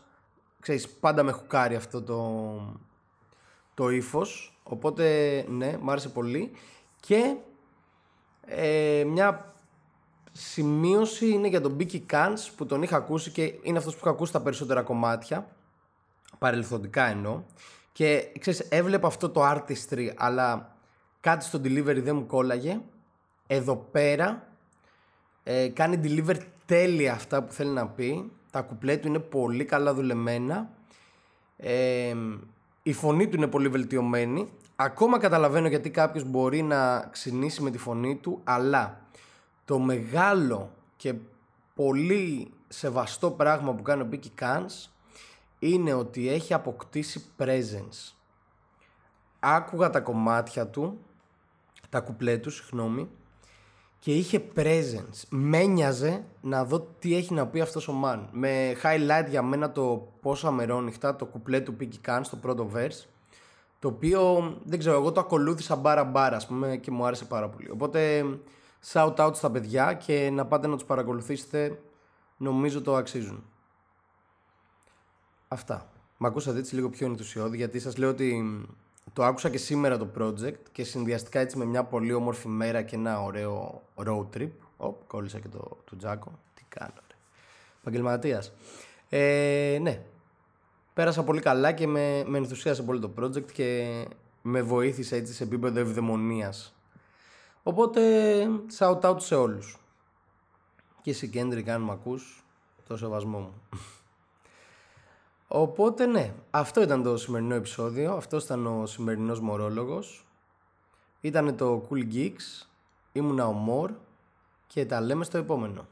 Ξέρεις, 0.60 0.88
πάντα 0.88 1.22
με 1.22 1.32
χουκάρει 1.32 1.74
αυτό 1.74 2.02
το, 2.02 2.80
το 3.74 3.90
ύφος, 3.90 4.60
οπότε 4.62 5.44
ναι, 5.48 5.78
μ' 5.80 5.90
άρεσε 5.90 6.08
πολύ. 6.08 6.50
Και 7.06 7.36
ε, 8.46 9.04
μια 9.06 9.54
σημείωση 10.32 11.28
είναι 11.28 11.48
για 11.48 11.60
τον 11.60 11.76
Biki 11.78 12.00
Kans 12.10 12.48
που 12.56 12.66
τον 12.66 12.82
είχα 12.82 12.96
ακούσει 12.96 13.30
και 13.30 13.54
είναι 13.62 13.78
αυτός 13.78 13.92
που 13.94 14.00
είχα 14.02 14.10
ακούσει 14.10 14.32
τα 14.32 14.40
περισσότερα 14.40 14.82
κομμάτια. 14.82 15.46
Παρελθοντικά 16.38 17.04
εννοώ. 17.04 17.42
Και 17.92 18.32
ξέρεις 18.38 18.60
έβλεπα 18.60 19.06
αυτό 19.06 19.30
το 19.30 19.50
artistry 19.50 20.12
αλλά 20.16 20.76
κάτι 21.20 21.44
στο 21.44 21.58
delivery 21.58 22.02
δεν 22.02 22.16
μου 22.16 22.26
κόλλαγε. 22.26 22.80
Εδώ 23.46 23.76
πέρα 23.76 24.48
ε, 25.42 25.68
κάνει 25.68 26.00
deliver 26.02 26.36
τέλεια 26.66 27.12
αυτά 27.12 27.42
που 27.42 27.52
θέλει 27.52 27.70
να 27.70 27.86
πει. 27.88 28.32
Τα 28.50 28.60
κουπλέ 28.60 28.96
του 28.96 29.08
είναι 29.08 29.18
πολύ 29.18 29.64
καλά 29.64 29.94
δουλεμένα. 29.94 30.70
Ε, 31.56 32.14
η 32.82 32.92
φωνή 32.92 33.28
του 33.28 33.36
είναι 33.36 33.46
πολύ 33.46 33.68
βελτιωμένη 33.68 34.48
ακόμα 34.82 35.18
καταλαβαίνω 35.18 35.68
γιατί 35.68 35.90
κάποιος 35.90 36.24
μπορεί 36.24 36.62
να 36.62 37.00
ξυνήσει 37.00 37.62
με 37.62 37.70
τη 37.70 37.78
φωνή 37.78 38.16
του 38.16 38.40
αλλά 38.44 39.00
το 39.64 39.78
μεγάλο 39.78 40.70
και 40.96 41.14
πολύ 41.74 42.52
σεβαστό 42.68 43.30
πράγμα 43.30 43.74
που 43.74 43.82
κάνει 43.82 44.02
ο 44.02 44.04
Μπίκι 44.04 44.30
Κάνς 44.30 44.90
είναι 45.58 45.92
ότι 45.92 46.28
έχει 46.28 46.54
αποκτήσει 46.54 47.24
presence. 47.38 48.14
Άκουγα 49.40 49.90
τα 49.90 50.00
κομμάτια 50.00 50.66
του, 50.66 50.98
τα 51.88 52.00
κουπλέ 52.00 52.38
του, 52.38 52.50
συγγνώμη, 52.50 53.08
και 53.98 54.14
είχε 54.14 54.44
presence. 54.56 55.22
Μένιαζε 55.28 56.24
να 56.40 56.64
δω 56.64 56.80
τι 56.98 57.16
έχει 57.16 57.34
να 57.34 57.46
πει 57.46 57.60
αυτός 57.60 57.88
ο 57.88 57.94
man. 58.04 58.24
Με 58.30 58.76
highlight 58.82 59.26
για 59.28 59.42
μένα 59.42 59.72
το 59.72 60.12
πόσο 60.20 60.46
αμερόνυχτα 60.46 61.16
το 61.16 61.26
κουπλέ 61.26 61.60
του 61.60 61.74
Πίκη 61.74 61.98
Καν 61.98 62.24
στο 62.24 62.36
πρώτο 62.36 62.70
verse, 62.74 63.04
το 63.82 63.88
οποίο 63.88 64.52
δεν 64.64 64.78
ξέρω, 64.78 64.96
εγώ 64.96 65.12
το 65.12 65.20
ακολούθησα 65.20 65.76
μπάρα 65.76 66.04
μπάρα, 66.04 66.36
ας 66.36 66.46
πούμε, 66.46 66.76
και 66.76 66.90
μου 66.90 67.06
άρεσε 67.06 67.24
πάρα 67.24 67.48
πολύ. 67.48 67.70
Οπότε, 67.70 68.24
shout 68.92 69.14
out 69.14 69.34
στα 69.34 69.50
παιδιά 69.50 69.92
και 69.92 70.30
να 70.32 70.46
πάτε 70.46 70.66
να 70.66 70.74
τους 70.74 70.84
παρακολουθήσετε, 70.84 71.80
νομίζω 72.36 72.82
το 72.82 72.96
αξίζουν. 72.96 73.44
Αυτά. 75.48 75.92
Μ' 76.16 76.26
ακούσατε 76.26 76.58
έτσι 76.58 76.74
λίγο 76.74 76.90
πιο 76.90 77.06
ενθουσιώδη 77.06 77.56
γιατί 77.56 77.80
σας 77.80 77.96
λέω 77.96 78.08
ότι 78.08 78.60
το 79.12 79.24
άκουσα 79.24 79.50
και 79.50 79.58
σήμερα 79.58 79.98
το 79.98 80.08
project 80.18 80.62
και 80.72 80.84
συνδυαστικά 80.84 81.40
έτσι 81.40 81.58
με 81.58 81.64
μια 81.64 81.84
πολύ 81.84 82.12
όμορφη 82.12 82.48
μέρα 82.48 82.82
και 82.82 82.96
ένα 82.96 83.22
ωραίο 83.22 83.82
road 83.94 84.36
trip. 84.36 84.50
Οπ, 84.76 85.06
κόλλησα 85.06 85.38
και 85.38 85.48
το 85.48 85.76
του 85.84 85.96
Τζάκο. 85.96 86.38
Τι 86.54 86.62
κάνω 86.68 86.94
ρε. 87.08 87.16
Επαγγελματίας. 87.80 88.52
Ε, 89.08 89.78
ναι. 89.80 90.02
Πέρασα 90.94 91.24
πολύ 91.24 91.40
καλά 91.40 91.72
και 91.72 91.86
με, 91.86 92.24
με 92.26 92.38
ενθουσίασε 92.38 92.82
πολύ 92.82 93.00
το 93.00 93.10
project 93.20 93.52
και 93.52 94.06
με 94.42 94.62
βοήθησε 94.62 95.16
έτσι 95.16 95.34
σε 95.34 95.44
επίπεδο 95.44 95.80
ευδαιμονίας. 95.80 96.74
Οπότε, 97.62 98.00
shout 98.78 99.00
out 99.00 99.20
σε 99.20 99.34
όλους. 99.34 99.78
Και 101.02 101.10
εσύ 101.10 101.28
Κέντρικ 101.28 101.68
αν 101.68 101.82
με 101.82 101.92
ακούς, 101.92 102.44
το 102.86 102.96
σεβασμό 102.96 103.38
μου. 103.38 103.54
Οπότε 105.48 106.06
ναι, 106.06 106.34
αυτό 106.50 106.82
ήταν 106.82 107.02
το 107.02 107.16
σημερινό 107.16 107.54
επεισόδιο, 107.54 108.12
αυτό 108.12 108.36
ήταν 108.36 108.66
ο 108.66 108.86
σημερινός 108.86 109.40
μορόλογος. 109.40 110.26
Ήταν 111.20 111.56
το 111.56 111.88
Cool 111.90 112.12
Geeks, 112.14 112.66
ήμουνα 113.12 113.46
ο 113.46 113.52
Μορ 113.52 113.90
και 114.66 114.86
τα 114.86 115.00
λέμε 115.00 115.24
στο 115.24 115.38
επόμενο. 115.38 115.86